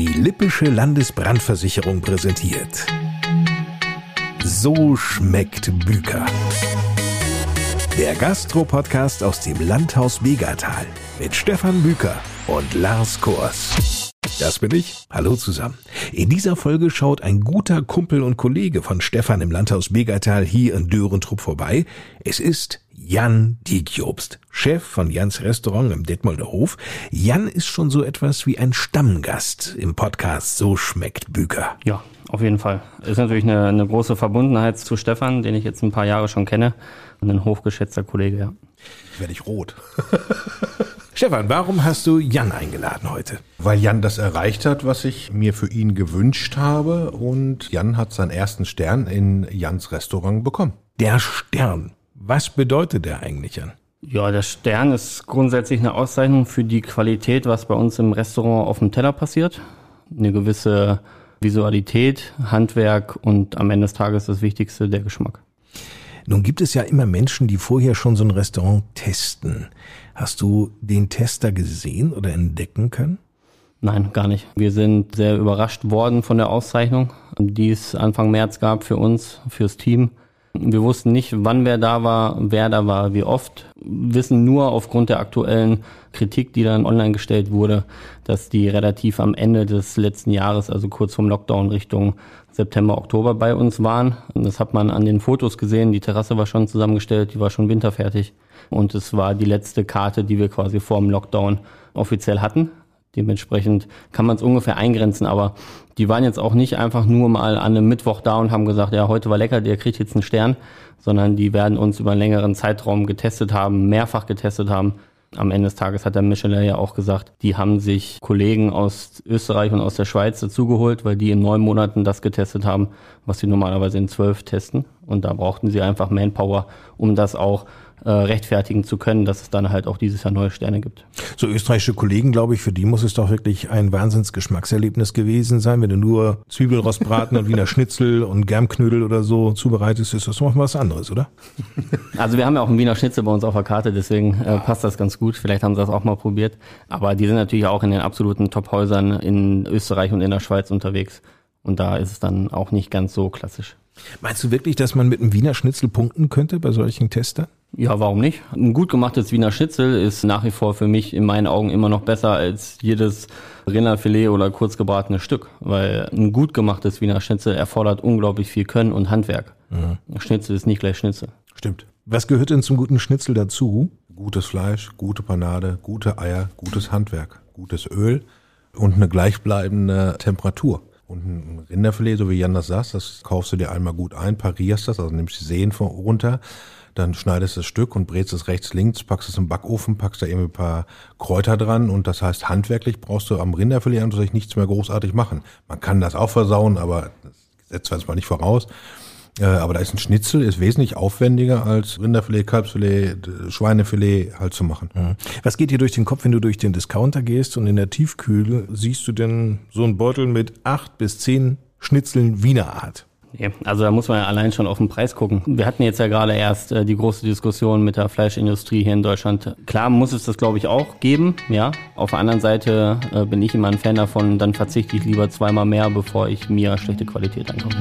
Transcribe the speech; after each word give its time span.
Die 0.00 0.06
Lippische 0.06 0.64
Landesbrandversicherung 0.64 2.00
präsentiert. 2.00 2.86
So 4.42 4.96
schmeckt 4.96 5.70
Büker. 5.84 6.24
Der 7.98 8.14
Gastro-Podcast 8.14 9.22
aus 9.22 9.40
dem 9.40 9.60
Landhaus 9.60 10.22
Megatal 10.22 10.86
mit 11.18 11.36
Stefan 11.36 11.82
Büker 11.82 12.16
und 12.46 12.72
Lars 12.72 13.20
Kors. 13.20 13.99
Das 14.40 14.58
bin 14.58 14.74
ich. 14.74 15.06
Hallo 15.10 15.36
zusammen. 15.36 15.76
In 16.12 16.30
dieser 16.30 16.56
Folge 16.56 16.88
schaut 16.88 17.20
ein 17.20 17.42
guter 17.42 17.82
Kumpel 17.82 18.22
und 18.22 18.38
Kollege 18.38 18.80
von 18.80 19.02
Stefan 19.02 19.42
im 19.42 19.50
Landhaus 19.50 19.90
Megatal 19.90 20.46
hier 20.46 20.74
in 20.76 20.88
Dörentrupp 20.88 21.42
vorbei. 21.42 21.84
Es 22.24 22.40
ist 22.40 22.80
Jan 22.96 23.58
Diekjobst, 23.68 24.40
Chef 24.50 24.82
von 24.82 25.10
Jans 25.10 25.42
Restaurant 25.42 25.92
im 25.92 26.04
Detmolder 26.04 26.46
Hof. 26.46 26.78
Jan 27.10 27.48
ist 27.48 27.66
schon 27.66 27.90
so 27.90 28.02
etwas 28.02 28.46
wie 28.46 28.56
ein 28.56 28.72
Stammgast 28.72 29.76
im 29.78 29.94
Podcast 29.94 30.56
So 30.56 30.74
schmeckt 30.74 31.30
Büker. 31.30 31.76
Ja, 31.84 32.02
auf 32.30 32.40
jeden 32.40 32.58
Fall. 32.58 32.80
Ist 33.02 33.18
natürlich 33.18 33.44
eine, 33.44 33.66
eine 33.66 33.86
große 33.86 34.16
Verbundenheit 34.16 34.78
zu 34.78 34.96
Stefan, 34.96 35.42
den 35.42 35.54
ich 35.54 35.64
jetzt 35.64 35.82
ein 35.82 35.92
paar 35.92 36.06
Jahre 36.06 36.28
schon 36.28 36.46
kenne 36.46 36.72
und 37.20 37.28
ein 37.28 37.44
hochgeschätzter 37.44 38.04
Kollege, 38.04 38.38
ja. 38.38 38.52
Werde 39.18 39.34
ich 39.34 39.44
rot. 39.44 39.74
Stefan, 41.20 41.50
warum 41.50 41.84
hast 41.84 42.06
du 42.06 42.18
Jan 42.18 42.50
eingeladen 42.50 43.10
heute? 43.10 43.40
Weil 43.58 43.78
Jan 43.78 44.00
das 44.00 44.16
erreicht 44.16 44.64
hat, 44.64 44.86
was 44.86 45.04
ich 45.04 45.30
mir 45.30 45.52
für 45.52 45.70
ihn 45.70 45.94
gewünscht 45.94 46.56
habe 46.56 47.10
und 47.10 47.70
Jan 47.70 47.98
hat 47.98 48.14
seinen 48.14 48.30
ersten 48.30 48.64
Stern 48.64 49.06
in 49.06 49.46
Jans 49.52 49.92
Restaurant 49.92 50.42
bekommen. 50.42 50.72
Der 50.98 51.18
Stern. 51.18 51.92
Was 52.14 52.48
bedeutet 52.48 53.04
der 53.04 53.22
eigentlich, 53.22 53.56
Jan? 53.56 53.72
Ja, 54.00 54.30
der 54.30 54.40
Stern 54.40 54.92
ist 54.92 55.26
grundsätzlich 55.26 55.80
eine 55.80 55.92
Auszeichnung 55.92 56.46
für 56.46 56.64
die 56.64 56.80
Qualität, 56.80 57.44
was 57.44 57.66
bei 57.66 57.74
uns 57.74 57.98
im 57.98 58.14
Restaurant 58.14 58.66
auf 58.66 58.78
dem 58.78 58.90
Teller 58.90 59.12
passiert. 59.12 59.60
Eine 60.18 60.32
gewisse 60.32 61.00
Visualität, 61.42 62.32
Handwerk 62.42 63.16
und 63.20 63.58
am 63.58 63.70
Ende 63.70 63.84
des 63.84 63.92
Tages 63.92 64.24
das 64.24 64.40
Wichtigste, 64.40 64.88
der 64.88 65.00
Geschmack. 65.00 65.42
Nun 66.30 66.44
gibt 66.44 66.60
es 66.60 66.74
ja 66.74 66.82
immer 66.82 67.06
Menschen, 67.06 67.48
die 67.48 67.56
vorher 67.56 67.96
schon 67.96 68.14
so 68.14 68.22
ein 68.22 68.30
Restaurant 68.30 68.84
testen. 68.94 69.66
Hast 70.14 70.40
du 70.40 70.70
den 70.80 71.08
Tester 71.08 71.50
gesehen 71.50 72.12
oder 72.12 72.32
entdecken 72.32 72.90
können? 72.90 73.18
Nein, 73.80 74.10
gar 74.12 74.28
nicht. 74.28 74.46
Wir 74.54 74.70
sind 74.70 75.16
sehr 75.16 75.36
überrascht 75.36 75.90
worden 75.90 76.22
von 76.22 76.36
der 76.36 76.48
Auszeichnung, 76.48 77.12
die 77.36 77.70
es 77.70 77.96
Anfang 77.96 78.30
März 78.30 78.60
gab 78.60 78.84
für 78.84 78.96
uns, 78.96 79.40
fürs 79.48 79.76
Team. 79.76 80.12
Wir 80.52 80.82
wussten 80.82 81.12
nicht, 81.12 81.32
wann 81.36 81.64
wer 81.64 81.78
da 81.78 82.02
war, 82.02 82.36
wer 82.40 82.68
da 82.68 82.84
war, 82.86 83.14
wie 83.14 83.22
oft. 83.22 83.66
Wissen 83.76 84.44
nur 84.44 84.72
aufgrund 84.72 85.08
der 85.08 85.20
aktuellen 85.20 85.84
Kritik, 86.12 86.52
die 86.52 86.64
dann 86.64 86.86
online 86.86 87.12
gestellt 87.12 87.52
wurde, 87.52 87.84
dass 88.24 88.48
die 88.48 88.68
relativ 88.68 89.20
am 89.20 89.34
Ende 89.34 89.64
des 89.64 89.96
letzten 89.96 90.32
Jahres, 90.32 90.68
also 90.68 90.88
kurz 90.88 91.14
vorm 91.14 91.28
Lockdown 91.28 91.68
Richtung 91.68 92.14
September, 92.50 92.98
Oktober 92.98 93.34
bei 93.34 93.54
uns 93.54 93.80
waren. 93.82 94.16
Und 94.34 94.44
das 94.44 94.58
hat 94.58 94.74
man 94.74 94.90
an 94.90 95.04
den 95.04 95.20
Fotos 95.20 95.56
gesehen. 95.56 95.92
Die 95.92 96.00
Terrasse 96.00 96.36
war 96.36 96.46
schon 96.46 96.66
zusammengestellt, 96.66 97.32
die 97.34 97.40
war 97.40 97.50
schon 97.50 97.68
winterfertig. 97.68 98.32
Und 98.70 98.94
es 98.96 99.14
war 99.16 99.36
die 99.36 99.44
letzte 99.44 99.84
Karte, 99.84 100.24
die 100.24 100.38
wir 100.38 100.48
quasi 100.48 100.80
vor 100.80 100.98
dem 100.98 101.10
Lockdown 101.10 101.60
offiziell 101.94 102.40
hatten. 102.40 102.70
Dementsprechend 103.16 103.88
kann 104.12 104.24
man 104.24 104.36
es 104.36 104.42
ungefähr 104.42 104.76
eingrenzen, 104.76 105.26
aber 105.26 105.54
die 105.98 106.08
waren 106.08 106.22
jetzt 106.22 106.38
auch 106.38 106.54
nicht 106.54 106.78
einfach 106.78 107.06
nur 107.06 107.28
mal 107.28 107.58
an 107.58 107.76
einem 107.76 107.88
Mittwoch 107.88 108.20
da 108.20 108.36
und 108.36 108.52
haben 108.52 108.66
gesagt, 108.66 108.92
ja, 108.94 109.08
heute 109.08 109.28
war 109.30 109.38
lecker, 109.38 109.60
der 109.60 109.76
kriegt 109.76 109.98
jetzt 109.98 110.14
einen 110.14 110.22
Stern, 110.22 110.56
sondern 110.98 111.34
die 111.34 111.52
werden 111.52 111.76
uns 111.76 111.98
über 111.98 112.12
einen 112.12 112.20
längeren 112.20 112.54
Zeitraum 112.54 113.06
getestet 113.06 113.52
haben, 113.52 113.88
mehrfach 113.88 114.26
getestet 114.26 114.70
haben. 114.70 114.94
Am 115.36 115.50
Ende 115.50 115.66
des 115.66 115.74
Tages 115.76 116.06
hat 116.06 116.14
der 116.14 116.22
Michelin 116.22 116.64
ja 116.64 116.76
auch 116.76 116.94
gesagt, 116.94 117.32
die 117.42 117.56
haben 117.56 117.80
sich 117.80 118.18
Kollegen 118.20 118.72
aus 118.72 119.22
Österreich 119.26 119.72
und 119.72 119.80
aus 119.80 119.94
der 119.94 120.04
Schweiz 120.04 120.40
dazugeholt, 120.40 121.04
weil 121.04 121.16
die 121.16 121.30
in 121.30 121.40
neun 121.40 121.60
Monaten 121.60 122.02
das 122.02 122.22
getestet 122.22 122.64
haben, 122.64 122.88
was 123.26 123.38
sie 123.38 123.46
normalerweise 123.46 123.98
in 123.98 124.08
zwölf 124.08 124.42
testen. 124.42 124.86
Und 125.06 125.24
da 125.24 125.32
brauchten 125.32 125.70
sie 125.70 125.82
einfach 125.82 126.10
Manpower, 126.10 126.66
um 126.96 127.14
das 127.14 127.36
auch 127.36 127.66
äh, 128.04 128.10
rechtfertigen 128.10 128.84
zu 128.84 128.96
können, 128.96 129.24
dass 129.24 129.42
es 129.42 129.50
dann 129.50 129.70
halt 129.70 129.86
auch 129.86 129.96
dieses 129.96 130.22
Jahr 130.22 130.32
neue 130.32 130.50
Sterne 130.50 130.80
gibt. 130.80 131.04
So 131.36 131.46
österreichische 131.46 131.94
Kollegen, 131.94 132.32
glaube 132.32 132.54
ich, 132.54 132.62
für 132.62 132.72
die 132.72 132.84
muss 132.84 133.02
es 133.02 133.14
doch 133.14 133.30
wirklich 133.30 133.70
ein 133.70 133.92
Wahnsinnsgeschmackserlebnis 133.92 135.12
gewesen 135.12 135.60
sein, 135.60 135.82
wenn 135.82 135.90
du 135.90 135.96
nur 135.96 136.38
Zwiebelrostbraten 136.48 137.36
und 137.36 137.48
Wiener 137.48 137.66
Schnitzel 137.66 138.22
und 138.22 138.46
Germknödel 138.46 139.02
oder 139.02 139.22
so 139.22 139.52
zubereitest, 139.52 140.14
ist 140.14 140.28
das 140.28 140.40
noch 140.40 140.56
was 140.56 140.76
anderes, 140.76 141.10
oder? 141.10 141.28
Also 142.16 142.36
wir 142.36 142.46
haben 142.46 142.54
ja 142.54 142.62
auch 142.62 142.68
einen 142.68 142.78
Wiener 142.78 142.96
Schnitzel 142.96 143.24
bei 143.24 143.32
uns 143.32 143.44
auf 143.44 143.54
der 143.54 143.62
Karte, 143.62 143.92
deswegen 143.92 144.40
äh, 144.40 144.58
passt 144.58 144.84
das 144.84 144.98
ganz 144.98 145.18
gut. 145.18 145.36
Vielleicht 145.36 145.62
haben 145.62 145.74
sie 145.74 145.80
das 145.80 145.88
auch 145.88 146.04
mal 146.04 146.16
probiert. 146.16 146.58
Aber 146.88 147.14
die 147.14 147.26
sind 147.26 147.36
natürlich 147.36 147.66
auch 147.66 147.82
in 147.82 147.90
den 147.90 148.00
absoluten 148.00 148.50
Top-Häusern 148.50 149.12
in 149.12 149.66
Österreich 149.66 150.12
und 150.12 150.20
in 150.20 150.30
der 150.30 150.40
Schweiz 150.40 150.70
unterwegs. 150.70 151.22
Und 151.62 151.80
da 151.80 151.96
ist 151.96 152.12
es 152.12 152.20
dann 152.20 152.50
auch 152.50 152.72
nicht 152.72 152.90
ganz 152.90 153.14
so 153.14 153.30
klassisch. 153.30 153.76
Meinst 154.20 154.42
du 154.44 154.50
wirklich, 154.50 154.76
dass 154.76 154.94
man 154.94 155.08
mit 155.08 155.20
einem 155.20 155.32
Wiener 155.32 155.54
Schnitzel 155.54 155.88
punkten 155.88 156.28
könnte 156.28 156.60
bei 156.60 156.72
solchen 156.72 157.10
Testern? 157.10 157.46
Ja, 157.76 158.00
warum 158.00 158.20
nicht? 158.20 158.42
Ein 158.52 158.74
gut 158.74 158.90
gemachtes 158.90 159.30
Wiener 159.30 159.52
Schnitzel 159.52 160.00
ist 160.02 160.24
nach 160.24 160.44
wie 160.44 160.50
vor 160.50 160.74
für 160.74 160.88
mich 160.88 161.14
in 161.14 161.24
meinen 161.24 161.46
Augen 161.46 161.70
immer 161.70 161.88
noch 161.88 162.02
besser 162.02 162.30
als 162.30 162.78
jedes 162.82 163.28
Rinderfilet 163.68 164.28
oder 164.28 164.50
kurz 164.50 164.76
gebratene 164.76 165.20
Stück, 165.20 165.48
weil 165.60 166.08
ein 166.12 166.32
gut 166.32 166.52
gemachtes 166.52 167.00
Wiener 167.00 167.20
Schnitzel 167.20 167.54
erfordert 167.54 168.02
unglaublich 168.02 168.48
viel 168.48 168.64
Können 168.64 168.92
und 168.92 169.10
Handwerk. 169.10 169.54
Mhm. 169.70 169.98
Schnitzel 170.18 170.56
ist 170.56 170.66
nicht 170.66 170.80
gleich 170.80 170.98
Schnitzel. 170.98 171.28
Stimmt. 171.54 171.86
Was 172.06 172.26
gehört 172.26 172.50
denn 172.50 172.62
zum 172.62 172.76
guten 172.76 172.98
Schnitzel 172.98 173.34
dazu? 173.34 173.90
Gutes 174.16 174.46
Fleisch, 174.46 174.90
gute 174.96 175.22
Panade, 175.22 175.78
gute 175.80 176.18
Eier, 176.18 176.50
gutes 176.56 176.90
Handwerk, 176.90 177.40
gutes 177.52 177.86
Öl 177.86 178.24
und 178.74 178.94
eine 178.94 179.08
gleichbleibende 179.08 180.16
Temperatur. 180.18 180.82
Und 181.10 181.26
ein 181.26 181.66
Rinderfilet, 181.68 182.16
so 182.16 182.30
wie 182.30 182.38
Jan 182.38 182.54
das 182.54 182.68
sagt, 182.68 182.94
das 182.94 183.22
kaufst 183.24 183.50
du 183.50 183.56
dir 183.56 183.72
einmal 183.72 183.94
gut 183.94 184.14
ein, 184.14 184.38
parierst 184.38 184.86
das, 184.86 185.00
also 185.00 185.12
nimmst 185.12 185.40
die 185.40 185.44
Sehnen 185.44 185.72
runter, 185.72 186.38
dann 186.94 187.14
schneidest 187.14 187.56
das 187.56 187.66
Stück 187.66 187.96
und 187.96 188.06
brätst 188.06 188.32
es 188.32 188.46
rechts, 188.46 188.74
links, 188.74 189.02
packst 189.02 189.28
es 189.28 189.36
im 189.36 189.48
Backofen, 189.48 189.98
packst 189.98 190.22
da 190.22 190.26
irgendwie 190.26 190.46
ein 190.46 190.52
paar 190.52 190.86
Kräuter 191.18 191.56
dran 191.56 191.90
und 191.90 192.06
das 192.06 192.22
heißt, 192.22 192.48
handwerklich 192.48 193.00
brauchst 193.00 193.28
du 193.28 193.40
am 193.40 193.54
Rinderfilet 193.54 194.12
sich 194.12 194.32
nichts 194.32 194.54
mehr 194.54 194.68
großartig 194.68 195.12
machen. 195.12 195.42
Man 195.66 195.80
kann 195.80 196.00
das 196.00 196.14
auch 196.14 196.30
versauen, 196.30 196.78
aber 196.78 197.10
das 197.24 197.32
setzt 197.70 197.90
wir 197.90 197.98
jetzt 197.98 198.06
mal 198.06 198.14
nicht 198.14 198.26
voraus. 198.26 198.68
Äh, 199.38 199.44
aber 199.44 199.74
da 199.74 199.80
ist 199.80 199.94
ein 199.94 199.98
Schnitzel, 199.98 200.42
ist 200.42 200.60
wesentlich 200.60 200.96
aufwendiger 200.96 201.66
als 201.66 202.00
Rinderfilet, 202.00 202.44
Kalbsfilet, 202.46 203.28
Schweinefilet 203.48 204.38
halt 204.38 204.54
zu 204.54 204.64
machen. 204.64 204.90
Was 205.42 205.56
geht 205.56 205.70
dir 205.70 205.78
durch 205.78 205.92
den 205.92 206.04
Kopf, 206.04 206.24
wenn 206.24 206.32
du 206.32 206.40
durch 206.40 206.58
den 206.58 206.72
Discounter 206.72 207.22
gehst 207.22 207.56
und 207.56 207.66
in 207.66 207.76
der 207.76 207.90
Tiefkühle 207.90 208.66
siehst 208.72 209.06
du 209.06 209.12
denn 209.12 209.60
so 209.70 209.84
einen 209.84 209.96
Beutel 209.96 210.26
mit 210.26 210.52
acht 210.64 210.98
bis 210.98 211.18
zehn 211.18 211.58
Schnitzeln 211.78 212.42
Wiener 212.42 212.82
Art? 212.82 213.06
Also 213.64 213.84
da 213.84 213.90
muss 213.90 214.08
man 214.08 214.18
ja 214.18 214.26
allein 214.26 214.52
schon 214.52 214.66
auf 214.66 214.78
den 214.78 214.88
Preis 214.88 215.14
gucken. 215.14 215.42
Wir 215.46 215.66
hatten 215.66 215.82
jetzt 215.82 216.00
ja 216.00 216.08
gerade 216.08 216.34
erst 216.34 216.72
äh, 216.72 216.84
die 216.84 216.96
große 216.96 217.24
Diskussion 217.24 217.82
mit 217.82 217.96
der 217.96 218.08
Fleischindustrie 218.08 218.82
hier 218.82 218.92
in 218.92 219.02
Deutschland. 219.02 219.54
Klar 219.66 219.88
muss 219.88 220.12
es 220.12 220.24
das, 220.24 220.36
glaube 220.36 220.58
ich, 220.58 220.66
auch 220.66 220.98
geben, 221.00 221.36
ja. 221.48 221.70
Auf 221.94 222.10
der 222.10 222.18
anderen 222.18 222.40
Seite 222.40 222.98
äh, 223.12 223.24
bin 223.24 223.40
ich 223.42 223.54
immer 223.54 223.68
ein 223.68 223.78
Fan 223.78 223.94
davon, 223.94 224.38
dann 224.38 224.54
verzichte 224.54 224.96
ich 224.96 225.04
lieber 225.04 225.30
zweimal 225.30 225.64
mehr, 225.64 225.88
bevor 225.90 226.28
ich 226.28 226.48
mir 226.48 226.76
schlechte 226.76 227.06
Qualität 227.06 227.50
ankaufe. 227.50 227.76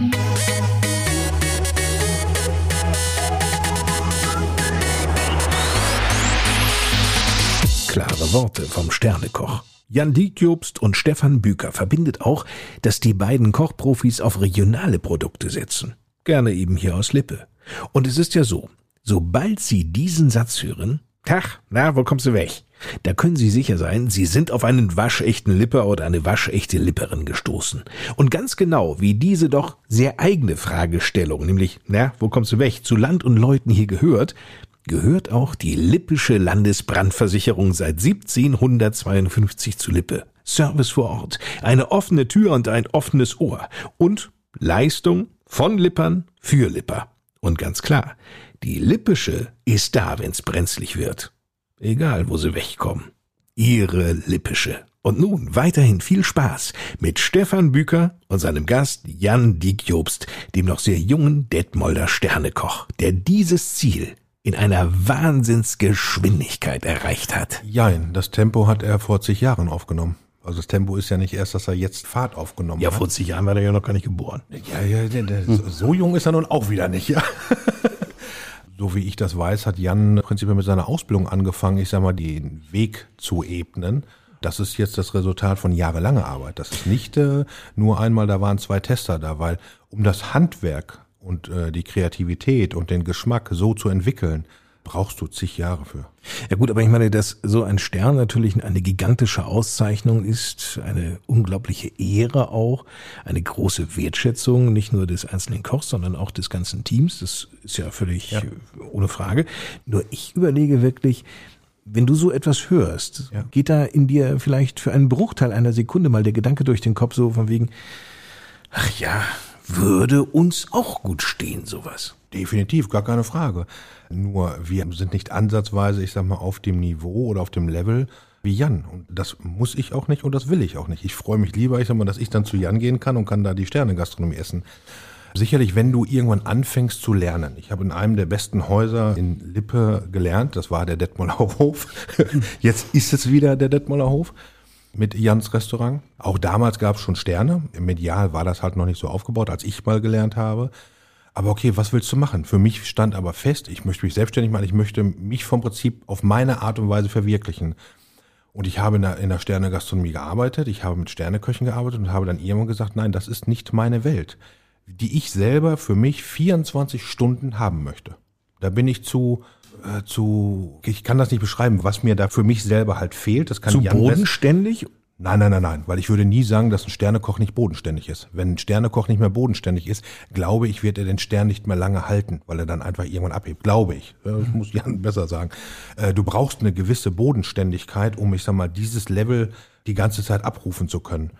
Klare 7.99 8.31
Worte 8.31 8.61
vom 8.61 8.91
Sternekoch. 8.91 9.61
Jan 9.89 10.13
Diekjobst 10.13 10.81
und 10.81 10.95
Stefan 10.95 11.41
Büker 11.41 11.73
verbindet 11.73 12.21
auch, 12.21 12.45
dass 12.81 13.01
die 13.01 13.13
beiden 13.13 13.51
Kochprofis 13.51 14.21
auf 14.21 14.39
regionale 14.39 14.99
Produkte 14.99 15.49
setzen. 15.49 15.95
Gerne 16.23 16.53
eben 16.53 16.77
hier 16.77 16.95
aus 16.95 17.11
Lippe. 17.11 17.49
Und 17.91 18.07
es 18.07 18.17
ist 18.17 18.35
ja 18.35 18.45
so, 18.45 18.69
sobald 19.03 19.59
Sie 19.59 19.83
diesen 19.83 20.29
Satz 20.29 20.63
hören, 20.63 21.01
Tach, 21.25 21.59
na, 21.69 21.97
wo 21.97 22.05
kommst 22.05 22.25
du 22.25 22.33
weg? 22.33 22.63
Da 23.03 23.13
können 23.13 23.35
Sie 23.35 23.49
sicher 23.49 23.77
sein, 23.77 24.09
Sie 24.09 24.25
sind 24.25 24.51
auf 24.51 24.63
einen 24.63 24.95
waschechten 24.95 25.59
Lipper 25.59 25.85
oder 25.85 26.05
eine 26.05 26.23
waschechte 26.23 26.77
Lipperin 26.77 27.25
gestoßen. 27.25 27.83
Und 28.15 28.31
ganz 28.31 28.55
genau, 28.55 29.01
wie 29.01 29.15
diese 29.15 29.49
doch 29.49 29.75
sehr 29.89 30.21
eigene 30.21 30.55
Fragestellung, 30.55 31.45
nämlich, 31.45 31.81
na, 31.85 32.13
wo 32.19 32.29
kommst 32.29 32.53
du 32.53 32.59
weg, 32.59 32.85
zu 32.85 32.95
Land 32.95 33.25
und 33.25 33.35
Leuten 33.35 33.69
hier 33.69 33.87
gehört, 33.87 34.35
gehört 34.89 35.31
auch 35.31 35.55
die 35.55 35.75
Lippische 35.75 36.37
Landesbrandversicherung 36.37 37.73
seit 37.73 38.03
1752 38.03 39.77
zu 39.77 39.91
Lippe. 39.91 40.25
Service 40.43 40.89
vor 40.89 41.11
Ort, 41.11 41.39
eine 41.61 41.91
offene 41.91 42.27
Tür 42.27 42.53
und 42.53 42.67
ein 42.67 42.87
offenes 42.87 43.39
Ohr 43.39 43.69
und 43.97 44.31
Leistung 44.57 45.27
von 45.45 45.77
Lippern 45.77 46.25
für 46.41 46.69
Lipper. 46.69 47.11
Und 47.39 47.59
ganz 47.59 47.83
klar, 47.83 48.17
die 48.63 48.79
Lippische 48.79 49.53
ist 49.63 49.95
da, 49.95 50.17
wenn's 50.17 50.41
brenzlig 50.41 50.97
wird. 50.97 51.31
Egal, 51.79 52.27
wo 52.27 52.37
sie 52.37 52.55
wegkommen. 52.55 53.11
Ihre 53.53 54.13
Lippische. 54.13 54.83
Und 55.03 55.19
nun 55.19 55.55
weiterhin 55.55 56.01
viel 56.01 56.23
Spaß 56.23 56.73
mit 56.99 57.19
Stefan 57.19 57.71
Büker 57.71 58.17
und 58.27 58.39
seinem 58.39 58.65
Gast 58.65 59.03
Jan 59.07 59.59
Diekjobst, 59.59 60.25
dem 60.55 60.65
noch 60.65 60.79
sehr 60.79 60.99
jungen 60.99 61.47
Detmolder 61.49 62.07
Sternekoch, 62.07 62.87
der 62.99 63.11
dieses 63.11 63.75
Ziel 63.75 64.15
in 64.43 64.55
einer 64.55 64.89
Wahnsinnsgeschwindigkeit 65.07 66.85
erreicht 66.85 67.35
hat. 67.35 67.61
Jein, 67.65 68.13
das 68.13 68.31
Tempo 68.31 68.67
hat 68.67 68.83
er 68.83 68.99
vor 68.99 69.21
zig 69.21 69.41
Jahren 69.41 69.67
aufgenommen. 69.69 70.15
Also 70.43 70.57
das 70.57 70.67
Tempo 70.67 70.95
ist 70.95 71.09
ja 71.09 71.17
nicht 71.17 71.33
erst, 71.33 71.53
dass 71.53 71.67
er 71.67 71.73
jetzt 71.73 72.07
Fahrt 72.07 72.35
aufgenommen 72.35 72.81
Ja, 72.81 72.89
hat. 72.91 72.97
vor 72.97 73.09
zig 73.09 73.27
Jahren 73.27 73.45
war 73.45 73.53
der 73.53 73.63
ja 73.63 73.71
noch 73.71 73.83
gar 73.83 73.93
nicht 73.93 74.05
geboren. 74.05 74.41
Ja, 74.49 74.81
ja, 74.81 75.07
so 75.67 75.93
jung 75.93 76.15
ist 76.15 76.25
er 76.25 76.31
nun 76.31 76.45
auch 76.45 76.69
wieder 76.69 76.87
nicht, 76.87 77.09
ja. 77.09 77.21
So 78.77 78.95
wie 78.95 79.05
ich 79.05 79.17
das 79.17 79.37
weiß, 79.37 79.65
hat 79.65 79.77
Jan 79.77 80.21
prinzipiell 80.23 80.55
mit 80.55 80.63
seiner 80.63 80.87
Ausbildung 80.87 81.27
angefangen, 81.27 81.79
ich 81.79 81.89
sag 81.89 82.01
mal, 82.01 82.13
den 82.13 82.63
Weg 82.71 83.09
zu 83.17 83.43
ebnen. 83.43 84.05
Das 84.39 84.61
ist 84.61 84.77
jetzt 84.77 84.97
das 84.97 85.13
Resultat 85.13 85.59
von 85.59 85.73
jahrelanger 85.73 86.23
Arbeit. 86.25 86.59
Das 86.59 86.71
ist 86.71 86.85
nicht 86.87 87.17
äh, 87.17 87.43
nur 87.75 87.99
einmal, 87.99 88.25
da 88.25 88.39
waren 88.39 88.57
zwei 88.57 88.79
Tester 88.79 89.19
da, 89.19 89.37
weil 89.37 89.57
um 89.89 90.05
das 90.05 90.33
Handwerk 90.33 90.99
und 91.19 91.49
äh, 91.49 91.71
die 91.71 91.83
Kreativität 91.83 92.73
und 92.75 92.89
den 92.89 93.03
Geschmack 93.03 93.49
so 93.51 93.73
zu 93.73 93.89
entwickeln, 93.89 94.45
brauchst 94.85 95.21
du 95.21 95.27
zig 95.27 95.57
Jahre 95.57 95.85
für. 95.85 96.05
Ja 96.49 96.55
gut, 96.57 96.71
aber 96.71 96.81
ich 96.81 96.87
meine, 96.87 97.11
dass 97.11 97.37
so 97.43 97.63
ein 97.63 97.77
Stern 97.77 98.15
natürlich 98.15 98.63
eine 98.63 98.81
gigantische 98.81 99.45
Auszeichnung 99.45 100.25
ist, 100.25 100.79
eine 100.83 101.19
unglaubliche 101.27 101.91
Ehre 101.99 102.49
auch, 102.49 102.85
eine 103.23 103.41
große 103.41 103.95
Wertschätzung, 103.97 104.73
nicht 104.73 104.91
nur 104.91 105.05
des 105.05 105.25
einzelnen 105.25 105.61
Kochs, 105.61 105.89
sondern 105.89 106.15
auch 106.15 106.31
des 106.31 106.49
ganzen 106.49 106.83
Teams. 106.85 107.19
Das 107.19 107.49
ist 107.63 107.77
ja 107.77 107.91
völlig 107.91 108.31
Ja. 108.31 108.39
äh, 108.39 108.49
ohne 108.91 109.07
Frage. 109.09 109.45
Nur 109.85 110.03
ich 110.09 110.35
überlege 110.35 110.81
wirklich, 110.81 111.23
wenn 111.85 112.05
du 112.07 112.15
so 112.15 112.31
etwas 112.31 112.69
hörst, 112.71 113.29
Ja. 113.33 113.43
geht 113.51 113.69
da 113.69 113.83
in 113.83 114.07
dir 114.07 114.39
vielleicht 114.39 114.79
für 114.79 114.91
einen 114.91 115.09
Bruchteil 115.09 115.51
einer 115.51 115.73
Sekunde 115.73 116.09
mal 116.09 116.23
der 116.23 116.33
Gedanke 116.33 116.63
durch 116.63 116.81
den 116.81 116.93
Kopf 116.95 117.13
so 117.13 117.31
von 117.31 117.47
wegen, 117.47 117.69
ach 118.71 118.99
ja, 118.99 119.21
würde 119.75 120.23
uns 120.23 120.67
auch 120.71 121.03
gut 121.03 121.21
stehen, 121.21 121.65
sowas. 121.65 122.15
Definitiv, 122.33 122.89
gar 122.89 123.03
keine 123.03 123.23
Frage. 123.23 123.65
Nur 124.09 124.57
wir 124.63 124.85
sind 124.91 125.13
nicht 125.13 125.31
ansatzweise, 125.31 126.03
ich 126.03 126.11
sag 126.11 126.25
mal, 126.25 126.35
auf 126.35 126.59
dem 126.59 126.79
Niveau 126.79 127.27
oder 127.27 127.41
auf 127.41 127.49
dem 127.49 127.67
Level 127.67 128.07
wie 128.43 128.53
Jan. 128.53 128.85
Und 128.85 129.05
das 129.09 129.37
muss 129.41 129.75
ich 129.75 129.93
auch 129.93 130.07
nicht 130.07 130.23
und 130.23 130.33
das 130.33 130.49
will 130.49 130.61
ich 130.61 130.77
auch 130.77 130.87
nicht. 130.87 131.03
Ich 131.05 131.15
freue 131.15 131.37
mich 131.37 131.55
lieber, 131.55 131.79
ich 131.79 131.87
sag 131.87 131.97
mal, 131.97 132.05
dass 132.05 132.17
ich 132.17 132.29
dann 132.29 132.45
zu 132.45 132.57
Jan 132.57 132.79
gehen 132.79 132.99
kann 132.99 133.17
und 133.17 133.25
kann 133.25 133.43
da 133.43 133.53
die 133.53 133.65
Sterne-Gastronomie 133.65 134.35
essen. 134.35 134.63
Sicherlich, 135.35 135.75
wenn 135.75 135.91
du 135.91 136.05
irgendwann 136.05 136.41
anfängst 136.41 137.01
zu 137.01 137.13
lernen. 137.13 137.53
Ich 137.57 137.71
habe 137.71 137.83
in 137.83 137.91
einem 137.91 138.15
der 138.15 138.25
besten 138.25 138.67
Häuser 138.67 139.15
in 139.15 139.39
Lippe 139.39 140.07
gelernt, 140.11 140.55
das 140.55 140.71
war 140.71 140.85
der 140.85 140.97
Detmolder 140.97 141.37
Hof. 141.37 141.87
Jetzt 142.61 142.95
ist 142.95 143.13
es 143.13 143.29
wieder 143.29 143.55
der 143.55 143.69
Detmolder 143.69 144.09
Hof 144.09 144.33
mit 144.93 145.13
Jans 145.13 145.53
Restaurant. 145.53 146.01
Auch 146.17 146.37
damals 146.37 146.79
gab 146.79 146.95
es 146.95 147.01
schon 147.01 147.15
Sterne. 147.15 147.63
Im 147.73 147.85
Medial 147.85 148.33
war 148.33 148.43
das 148.43 148.63
halt 148.63 148.75
noch 148.75 148.85
nicht 148.85 148.99
so 148.99 149.07
aufgebaut, 149.07 149.49
als 149.49 149.63
ich 149.63 149.85
mal 149.85 150.01
gelernt 150.01 150.35
habe. 150.35 150.71
Aber 151.33 151.51
okay, 151.51 151.77
was 151.77 151.93
willst 151.93 152.11
du 152.11 152.17
machen? 152.17 152.45
Für 152.45 152.59
mich 152.59 152.85
stand 152.85 153.15
aber 153.15 153.33
fest, 153.33 153.67
ich 153.69 153.85
möchte 153.85 154.05
mich 154.05 154.13
selbstständig 154.13 154.51
machen, 154.51 154.65
ich 154.65 154.73
möchte 154.73 155.03
mich 155.03 155.45
vom 155.45 155.61
Prinzip 155.61 156.03
auf 156.07 156.23
meine 156.23 156.61
Art 156.61 156.79
und 156.79 156.89
Weise 156.89 157.07
verwirklichen. 157.07 157.75
Und 158.51 158.67
ich 158.67 158.79
habe 158.79 158.97
in 158.97 159.03
der, 159.03 159.17
in 159.17 159.29
der 159.29 159.39
Sterne-Gastronomie 159.39 160.11
gearbeitet, 160.11 160.67
ich 160.67 160.83
habe 160.83 160.97
mit 160.97 161.09
Sterneköchen 161.09 161.65
gearbeitet 161.65 161.99
und 161.99 162.11
habe 162.11 162.25
dann 162.25 162.39
irgendwann 162.39 162.67
gesagt, 162.67 162.95
nein, 162.95 163.11
das 163.11 163.27
ist 163.27 163.47
nicht 163.47 163.73
meine 163.73 164.03
Welt, 164.03 164.37
die 164.85 165.15
ich 165.17 165.31
selber 165.31 165.77
für 165.77 165.95
mich 165.95 166.23
24 166.23 167.03
Stunden 167.05 167.59
haben 167.59 167.83
möchte. 167.83 168.17
Da 168.59 168.69
bin 168.69 168.87
ich 168.87 169.03
zu, 169.03 169.43
äh, 169.83 170.03
zu, 170.05 170.79
ich 170.85 171.03
kann 171.03 171.17
das 171.17 171.31
nicht 171.31 171.39
beschreiben, 171.41 171.83
was 171.83 172.03
mir 172.03 172.15
da 172.15 172.27
für 172.27 172.43
mich 172.43 172.63
selber 172.63 172.99
halt 172.99 173.15
fehlt. 173.15 173.49
Das 173.49 173.61
kann 173.61 173.71
Zu 173.73 173.81
Jan 173.81 173.93
best- 173.97 174.03
bodenständig? 174.09 174.85
Nein, 175.21 175.39
nein, 175.39 175.51
nein, 175.51 175.61
nein, 175.61 175.83
weil 175.85 175.99
ich 175.99 176.09
würde 176.09 176.23
nie 176.23 176.43
sagen, 176.43 176.69
dass 176.69 176.85
ein 176.85 176.91
Sternekoch 176.91 177.39
nicht 177.39 177.53
bodenständig 177.53 178.07
ist. 178.07 178.29
Wenn 178.31 178.53
ein 178.53 178.57
Sternekoch 178.57 179.09
nicht 179.09 179.19
mehr 179.19 179.29
bodenständig 179.29 179.87
ist, 179.89 180.01
glaube 180.33 180.69
ich, 180.69 180.81
wird 180.81 180.97
er 180.97 181.03
den 181.03 181.17
Stern 181.17 181.47
nicht 181.47 181.67
mehr 181.67 181.75
lange 181.75 182.07
halten, 182.07 182.39
weil 182.47 182.57
er 182.59 182.65
dann 182.65 182.81
einfach 182.81 183.03
irgendwann 183.03 183.33
abhebt. 183.33 183.61
Glaube 183.63 183.95
ich. 183.95 184.15
Das 184.23 184.47
muss 184.53 184.71
Jan 184.71 185.01
besser 185.01 185.27
sagen. 185.27 185.49
Äh, 185.97 186.13
Du 186.13 186.23
brauchst 186.23 186.61
eine 186.61 186.71
gewisse 186.71 187.11
Bodenständigkeit, 187.11 188.17
um, 188.17 188.33
ich 188.33 188.43
sag 188.43 188.53
mal, 188.53 188.69
dieses 188.69 189.09
Level 189.09 189.51
die 189.87 189.93
ganze 189.93 190.23
Zeit 190.23 190.45
abrufen 190.45 190.87
zu 190.87 191.01
können. 191.01 191.31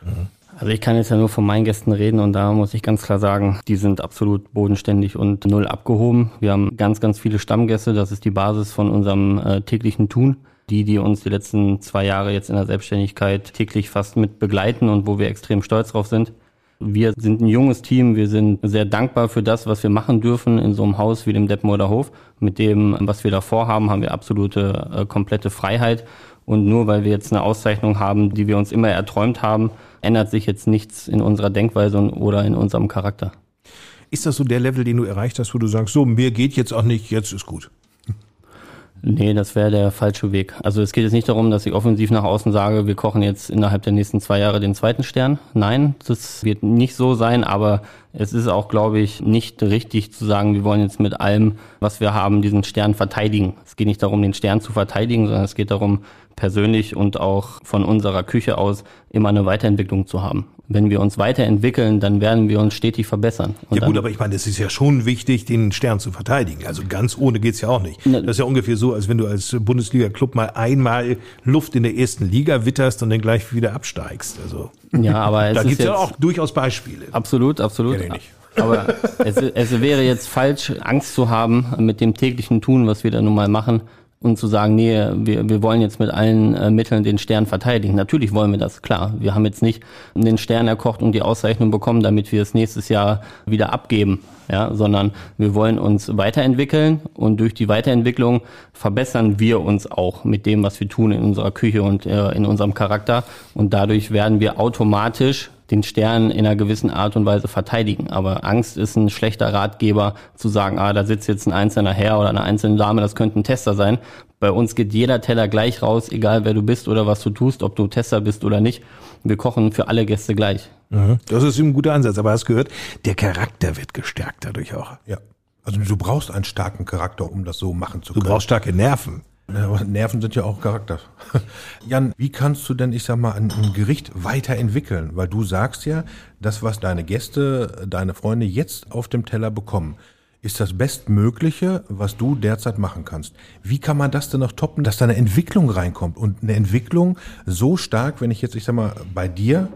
Also 0.60 0.74
ich 0.74 0.82
kann 0.82 0.98
jetzt 0.98 1.10
ja 1.10 1.16
nur 1.16 1.30
von 1.30 1.46
meinen 1.46 1.64
Gästen 1.64 1.94
reden 1.94 2.20
und 2.20 2.34
da 2.34 2.52
muss 2.52 2.74
ich 2.74 2.82
ganz 2.82 3.04
klar 3.04 3.18
sagen, 3.18 3.62
die 3.70 3.78
sind 3.78 4.02
absolut 4.02 4.52
bodenständig 4.52 5.16
und 5.16 5.46
null 5.46 5.66
abgehoben. 5.66 6.32
Wir 6.42 6.52
haben 6.52 6.76
ganz, 6.76 7.00
ganz 7.00 7.18
viele 7.18 7.40
Stammgäste, 7.40 7.94
das 7.94 8.12
ist 8.12 8.26
die 8.26 8.32
Basis 8.32 8.74
von 8.74 8.92
unserem 8.92 9.38
äh, 9.38 9.62
täglichen 9.62 10.10
Tun. 10.10 10.36
Die, 10.70 10.84
die 10.84 10.98
uns 11.00 11.22
die 11.22 11.30
letzten 11.30 11.82
zwei 11.82 12.06
Jahre 12.06 12.32
jetzt 12.32 12.50
in 12.50 12.56
der 12.56 12.66
Selbstständigkeit 12.66 13.54
täglich 13.54 13.90
fast 13.90 14.18
mit 14.18 14.38
begleiten 14.38 14.90
und 14.90 15.08
wo 15.08 15.18
wir 15.18 15.28
extrem 15.30 15.64
stolz 15.64 15.94
drauf 15.94 16.08
sind. 16.08 16.34
Wir 16.82 17.14
sind 17.18 17.42
ein 17.42 17.48
junges 17.48 17.82
Team, 17.82 18.16
wir 18.16 18.30
sind 18.30 18.60
sehr 18.64 18.86
dankbar 18.86 19.28
für 19.28 19.44
das, 19.44 19.68
was 19.68 19.84
wir 19.84 19.90
machen 19.90 20.22
dürfen 20.22 20.58
in 20.60 20.74
so 20.74 20.84
einem 20.84 20.98
Haus 20.98 21.28
wie 21.28 21.34
dem 21.34 21.50
Detmolder 21.50 21.90
Hof. 21.90 22.10
Mit 22.40 22.58
dem, 22.58 22.96
was 23.02 23.26
wir 23.26 23.32
da 23.32 23.42
vorhaben, 23.42 23.90
haben 23.90 24.02
wir 24.02 24.14
absolute 24.14 24.90
äh, 24.94 25.06
komplette 25.06 25.50
Freiheit. 25.50 26.06
Und 26.46 26.66
nur 26.66 26.88
weil 26.88 27.04
wir 27.04 27.12
jetzt 27.12 27.34
eine 27.34 27.42
Auszeichnung 27.42 28.00
haben, 28.00 28.34
die 28.34 28.48
wir 28.48 28.58
uns 28.58 28.72
immer 28.72 28.88
erträumt 28.88 29.42
haben, 29.42 29.72
ändert 30.00 30.32
sich 30.32 30.46
jetzt 30.46 30.68
nichts 30.68 31.10
in 31.10 31.22
unserer 31.22 31.50
Denkweise 31.50 32.00
oder 32.00 32.46
in 32.46 32.56
unserem 32.56 32.88
Charakter. 32.88 33.34
Ist 34.10 34.26
das 34.26 34.38
so 34.38 34.46
der 34.46 34.62
Level, 34.62 34.86
den 34.86 34.98
du 34.98 35.04
erreicht 35.04 35.38
hast, 35.38 35.54
wo 35.54 35.58
du 35.58 35.68
sagst, 35.68 35.94
so, 35.94 36.06
mir 36.06 36.32
geht 36.32 36.54
jetzt 36.54 36.72
auch 36.72 36.84
nicht, 36.84 37.12
jetzt 37.12 37.34
ist 37.34 37.46
gut? 37.46 37.70
Nee, 39.02 39.34
das 39.34 39.56
wäre 39.56 39.72
der 39.72 39.92
falsche 39.92 40.32
Weg. 40.32 40.54
Also 40.62 40.82
es 40.82 40.92
geht 40.92 41.04
jetzt 41.04 41.14
nicht 41.14 41.30
darum, 41.30 41.52
dass 41.52 41.66
ich 41.66 41.74
offensiv 41.74 42.12
nach 42.12 42.24
außen 42.24 42.52
sage, 42.52 42.86
wir 42.86 42.96
kochen 42.96 43.22
jetzt 43.22 43.50
innerhalb 43.50 43.84
der 43.84 43.94
nächsten 43.94 44.20
zwei 44.20 44.40
Jahre 44.40 44.60
den 44.60 44.76
zweiten 44.76 45.04
Stern. 45.04 45.40
Nein, 45.54 45.96
das 46.06 46.44
wird 46.44 46.64
nicht 46.64 46.96
so 46.96 47.14
sein, 47.14 47.44
aber 47.44 47.82
es 48.14 48.34
ist 48.34 48.48
auch, 48.48 48.68
glaube 48.70 49.00
ich, 49.00 49.22
nicht 49.22 49.62
richtig 49.62 50.12
zu 50.14 50.26
sagen, 50.26 50.54
wir 50.56 50.64
wollen 50.64 50.82
jetzt 50.82 51.00
mit 51.00 51.20
allem, 51.22 51.54
was 51.80 52.00
wir 52.00 52.14
haben, 52.14 52.42
diesen 52.42 52.64
Stern 52.64 52.96
verteidigen. 52.96 53.54
Es 53.66 53.76
geht 53.76 53.88
nicht 53.88 54.02
darum, 54.02 54.22
den 54.22 54.34
Stern 54.34 54.62
zu 54.62 54.72
verteidigen, 54.72 55.26
sondern 55.28 55.44
es 55.46 55.56
geht 55.56 55.70
darum, 55.72 56.00
persönlich 56.36 56.96
und 56.96 57.20
auch 57.20 57.60
von 57.64 57.84
unserer 57.84 58.24
Küche 58.24 58.58
aus 58.58 58.84
immer 59.12 59.30
eine 59.30 59.46
Weiterentwicklung 59.46 60.08
zu 60.08 60.22
haben. 60.24 60.46
Wenn 60.72 60.90
wir 60.92 61.02
uns 61.02 61.18
weiterentwickeln, 61.18 62.00
dann 62.00 62.22
werden 62.22 62.48
wir 62.48 62.60
uns 62.60 62.76
stetig 62.76 63.08
verbessern. 63.08 63.56
Und 63.70 63.82
ja 63.82 63.88
gut, 63.88 63.98
aber 63.98 64.10
ich 64.12 64.20
meine, 64.20 64.36
es 64.36 64.46
ist 64.46 64.60
ja 64.60 64.70
schon 64.70 65.04
wichtig, 65.06 65.46
den 65.46 65.72
Stern 65.72 66.00
zu 66.00 66.12
verteidigen. 66.12 66.66
Also 66.68 66.84
ganz 66.88 67.18
ohne 67.18 67.40
geht's 67.40 67.60
ja 67.60 67.70
auch 67.70 67.82
nicht. 67.82 68.06
Ne- 68.06 68.22
Das 68.22 68.32
ist 68.34 68.38
ja 68.38 68.46
ungefähr 68.46 68.78
so, 68.78 68.94
als 68.94 69.10
wenn 69.10 69.18
du 69.18 69.26
als 69.26 69.56
Bundesliga-Club 69.60 70.36
mal 70.36 70.52
einmal 70.54 71.18
Luft 71.44 71.76
in 71.76 71.84
der 71.84 71.98
ersten 71.98 72.30
Liga 72.30 72.66
witterst 72.66 73.02
und 73.04 73.10
dann 73.10 73.20
gleich 73.20 73.52
wieder 73.54 73.74
absteigst. 73.74 74.38
Also 74.44 74.70
ja, 74.92 75.16
aber 75.16 75.48
es 75.50 75.56
da 75.56 75.62
ist 75.62 75.68
gibt's 75.70 75.84
ja 75.84 75.96
auch 75.96 76.12
durchaus 76.14 76.54
Beispiele. 76.54 77.08
Absolut, 77.12 77.60
absolut. 77.60 77.99
Kenn 78.00 78.08
ich 78.08 78.14
nicht. 78.14 78.32
Aber 78.58 78.88
es, 79.20 79.38
es 79.38 79.82
wäre 79.82 80.02
jetzt 80.02 80.28
falsch, 80.28 80.74
Angst 80.82 81.14
zu 81.14 81.30
haben 81.30 81.74
mit 81.78 82.02
dem 82.02 82.14
täglichen 82.14 82.62
Tun, 82.62 82.88
was 82.88 83.04
wir 83.04 83.12
da 83.12 83.22
nun 83.22 83.36
mal 83.36 83.48
machen, 83.48 83.82
und 84.22 84.38
zu 84.38 84.48
sagen, 84.48 84.76
nee, 84.76 85.08
wir, 85.16 85.48
wir 85.48 85.64
wollen 85.64 85.80
jetzt 85.80 86.00
mit 86.00 86.10
allen 86.10 86.54
äh, 86.54 86.70
Mitteln 86.70 87.04
den 87.04 87.18
Stern 87.18 87.46
verteidigen. 87.46 87.96
Natürlich 87.96 88.34
wollen 88.34 88.52
wir 88.52 88.58
das, 88.58 88.82
klar. 88.82 89.14
Wir 89.18 89.34
haben 89.34 89.46
jetzt 89.46 89.62
nicht 89.62 89.82
den 90.14 90.38
Stern 90.38 90.68
erkocht 90.68 91.02
und 91.02 91.14
die 91.14 91.22
Auszeichnung 91.22 91.72
bekommen, 91.72 92.02
damit 92.02 92.32
wir 92.32 92.42
es 92.42 92.54
nächstes 92.54 92.90
Jahr 92.90 93.22
wieder 93.46 93.72
abgeben, 93.72 94.20
ja, 94.52 94.74
sondern 94.74 95.12
wir 95.38 95.56
wollen 95.56 95.80
uns 95.80 96.18
weiterentwickeln 96.18 97.00
und 97.14 97.38
durch 97.38 97.54
die 97.54 97.70
Weiterentwicklung 97.70 98.42
verbessern 98.74 99.40
wir 99.40 99.62
uns 99.62 99.90
auch 99.90 100.26
mit 100.26 100.46
dem, 100.46 100.64
was 100.64 100.80
wir 100.82 100.90
tun 100.90 101.14
in 101.14 101.22
unserer 101.22 101.52
Küche 101.52 101.82
und 101.82 102.06
äh, 102.06 102.32
in 102.32 102.46
unserem 102.46 102.74
Charakter 102.74 103.24
und 103.54 103.74
dadurch 103.74 104.12
werden 104.12 104.42
wir 104.42 104.60
automatisch 104.60 105.50
den 105.72 105.84
Stern 105.84 106.32
in 106.32 106.46
einer 106.46 106.56
gewissen 106.56 106.90
Art 106.90 107.16
und 107.16 107.26
Weise 107.26 107.48
verteidigen. 107.48 108.10
Aber 108.10 108.44
Angst 108.44 108.78
ist 108.78 108.96
ein 108.96 109.10
schlechter 109.10 109.54
Ratgeber 109.54 110.16
zu 110.36 110.50
sagen, 110.50 110.80
ah, 110.80 110.94
da 110.94 111.06
sitzt 111.06 111.28
jetzt 111.28 111.48
ein 111.48 111.54
einzelner 111.54 111.94
Herr 111.94 112.20
oder 112.20 112.30
eine 112.30 112.42
einzelne 112.42 112.76
Dame, 112.78 113.02
das 113.02 113.16
könnte 113.16 113.40
ein 113.40 113.44
Tester 113.44 113.74
sein. 113.76 114.00
Bei 114.40 114.52
uns 114.52 114.74
geht 114.76 114.94
jeder 114.94 115.22
Teller 115.22 115.48
gleich 115.48 115.82
raus, 115.82 116.10
egal 116.12 116.46
wer 116.46 116.54
du 116.54 116.62
bist 116.62 116.88
oder 116.88 117.06
was 117.06 117.22
du 117.22 117.30
tust, 117.30 117.62
ob 117.62 117.76
du 117.76 117.88
Tester 117.88 118.22
bist 118.22 118.44
oder 118.46 118.62
nicht. 118.62 118.82
Wir 119.24 119.36
kochen 119.38 119.72
für 119.74 119.88
alle 119.90 120.06
Gäste 120.06 120.34
gleich. 120.34 120.70
Mhm. 120.90 121.20
Das 121.28 121.44
ist 121.44 121.60
ein 121.60 121.74
guter 121.74 121.94
Ansatz, 121.94 122.18
aber 122.18 122.32
hast 122.32 122.46
gehört, 122.46 122.70
der 123.06 123.16
Charakter 123.16 123.76
wird 123.78 123.94
gestärkt 123.94 124.46
dadurch 124.46 124.74
auch. 124.74 124.94
Ja. 125.06 125.18
Also 125.66 125.80
du 125.82 125.98
brauchst 125.98 126.32
einen 126.32 126.46
starken 126.46 126.86
Charakter, 126.86 127.30
um 127.32 127.44
das 127.46 127.58
so 127.58 127.74
machen 127.74 128.02
zu 128.02 128.14
Du 128.14 128.22
können. 128.22 128.32
brauchst 128.32 128.46
starke 128.46 128.74
Nerven. 128.74 129.22
Aber 129.56 129.84
Nerven 129.84 130.22
sind 130.22 130.36
ja 130.36 130.44
auch 130.44 130.62
Charakter. 130.62 131.00
Jan, 131.88 132.14
wie 132.18 132.32
kannst 132.32 132.68
du 132.70 132.74
denn, 132.74 132.94
ich 132.94 133.04
sag 133.04 133.18
mal, 133.18 133.34
ein, 133.34 133.52
ein 133.52 133.74
Gericht 133.74 134.12
weiterentwickeln? 134.14 135.12
Weil 135.14 135.28
du 135.28 135.44
sagst 135.44 135.86
ja, 135.86 136.04
das, 136.40 136.64
was 136.64 136.80
deine 136.80 137.04
Gäste, 137.04 137.86
deine 137.88 138.14
Freunde 138.14 138.46
jetzt 138.46 138.92
auf 138.92 139.08
dem 139.08 139.26
Teller 139.26 139.52
bekommen, 139.52 139.96
ist 140.42 140.60
das 140.60 140.78
Bestmögliche, 140.78 141.84
was 141.90 142.16
du 142.16 142.36
derzeit 142.36 142.78
machen 142.78 143.04
kannst. 143.04 143.36
Wie 143.62 143.80
kann 143.80 143.98
man 143.98 144.12
das 144.12 144.30
denn 144.30 144.40
noch 144.40 144.54
toppen, 144.54 144.84
dass 144.84 144.98
da 144.98 145.06
eine 145.06 145.18
Entwicklung 145.18 145.70
reinkommt? 145.70 146.18
Und 146.18 146.42
eine 146.42 146.54
Entwicklung 146.54 147.18
so 147.46 147.76
stark, 147.76 148.22
wenn 148.22 148.32
ich 148.32 148.42
jetzt, 148.42 148.56
ich 148.56 148.64
sag 148.64 148.74
mal, 148.74 148.96
bei 149.14 149.28
dir 149.28 149.68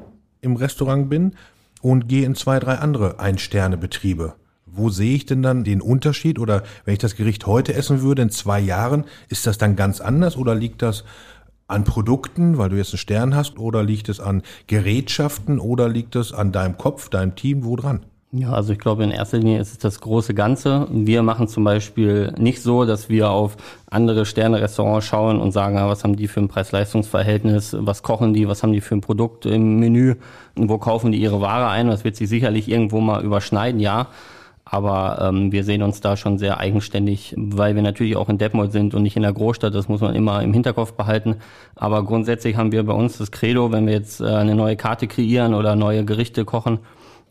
im 0.42 0.56
Restaurant 0.56 1.10
bin 1.10 1.34
und 1.82 2.08
gehe 2.08 2.26
in 2.26 2.36
zwei, 2.36 2.60
drei 2.60 2.76
andere 2.76 3.20
Ein-Sterne-Betriebe. 3.20 4.36
Wo 4.76 4.90
sehe 4.90 5.16
ich 5.16 5.26
denn 5.26 5.44
dann 5.44 5.64
den 5.64 5.82
Unterschied? 5.82 6.40
Oder 6.40 6.64
wenn 6.86 6.94
ich 6.94 7.00
das 7.00 7.16
Gericht 7.16 7.46
heute 7.46 7.74
essen 7.74 8.02
würde, 8.02 8.24
in 8.24 8.30
zwei 8.30 8.60
Jahren, 8.60 9.06
ist 9.30 9.46
das 9.46 9.58
dann 9.58 9.76
ganz 9.76 10.02
anders 10.02 10.36
oder 10.36 10.56
liegt 10.56 10.82
das 10.82 11.04
an 11.68 11.84
Produkten, 11.84 12.58
weil 12.58 12.70
du 12.70 12.76
jetzt 12.76 12.94
einen 12.94 12.98
Stern 12.98 13.36
hast, 13.36 13.58
oder 13.58 13.84
liegt 13.84 14.10
es 14.10 14.20
an 14.20 14.44
Gerätschaften 14.68 15.60
oder 15.60 15.90
liegt 15.90 16.16
es 16.16 16.34
an 16.34 16.52
deinem 16.52 16.78
Kopf, 16.78 17.10
deinem 17.10 17.36
Team, 17.36 17.64
wo 17.64 17.76
dran? 17.76 18.02
Ja, 18.36 18.52
also 18.52 18.74
ich 18.74 18.80
glaube, 18.80 19.04
in 19.04 19.12
erster 19.12 19.38
Linie 19.38 19.60
ist 19.60 19.74
es 19.74 19.78
das 19.78 20.02
große 20.02 20.34
Ganze. 20.34 20.88
Wir 20.90 21.22
machen 21.22 21.48
zum 21.48 21.64
Beispiel 21.64 22.34
nicht 22.40 22.64
so, 22.64 22.84
dass 22.84 23.08
wir 23.08 23.30
auf 23.30 23.58
andere 23.92 24.26
Sterne-Restaurants 24.26 25.06
schauen 25.06 25.40
und 25.40 25.52
sagen, 25.52 25.78
ah, 25.78 25.88
was 25.88 26.04
haben 26.04 26.16
die 26.16 26.28
für 26.28 26.40
ein 26.40 26.48
Preis-Leistungs-Verhältnis, 26.48 27.76
was 27.80 28.02
kochen 28.02 28.34
die, 28.34 28.48
was 28.48 28.64
haben 28.64 28.74
die 28.74 28.82
für 28.82 28.96
ein 28.96 29.02
Produkt 29.02 29.46
im 29.46 29.80
Menü, 29.80 30.16
wo 30.56 30.80
kaufen 30.80 31.12
die 31.12 31.22
ihre 31.22 31.42
Ware 31.42 31.68
ein. 31.68 31.88
Das 31.90 32.04
wird 32.04 32.16
sich 32.16 32.28
sicherlich 32.28 32.68
irgendwo 32.70 33.02
mal 33.02 33.24
überschneiden, 33.24 33.80
ja. 33.80 34.08
Aber 34.74 35.20
ähm, 35.22 35.52
wir 35.52 35.64
sehen 35.64 35.84
uns 35.84 36.02
da 36.02 36.18
schon 36.18 36.40
sehr 36.40 36.60
eigenständig, 36.60 37.36
weil 37.38 37.76
wir 37.76 37.84
natürlich 37.84 38.16
auch 38.16 38.28
in 38.28 38.40
Detmold 38.40 38.72
sind 38.72 38.96
und 38.96 39.04
nicht 39.04 39.16
in 39.16 39.22
der 39.22 39.32
Großstadt. 39.32 39.76
Das 39.76 39.88
muss 39.88 40.02
man 40.02 40.16
immer 40.16 40.42
im 40.42 40.52
Hinterkopf 40.52 40.94
behalten. 40.94 41.36
Aber 41.76 42.04
grundsätzlich 42.04 42.58
haben 42.58 42.72
wir 42.72 42.84
bei 42.84 42.94
uns 42.94 43.20
das 43.20 43.30
Credo, 43.30 43.72
wenn 43.72 43.86
wir 43.86 43.94
jetzt 43.94 44.20
äh, 44.20 44.26
eine 44.26 44.56
neue 44.56 44.76
Karte 44.76 45.06
kreieren 45.06 45.54
oder 45.54 45.76
neue 45.76 46.06
Gerichte 46.06 46.44
kochen, 46.44 46.80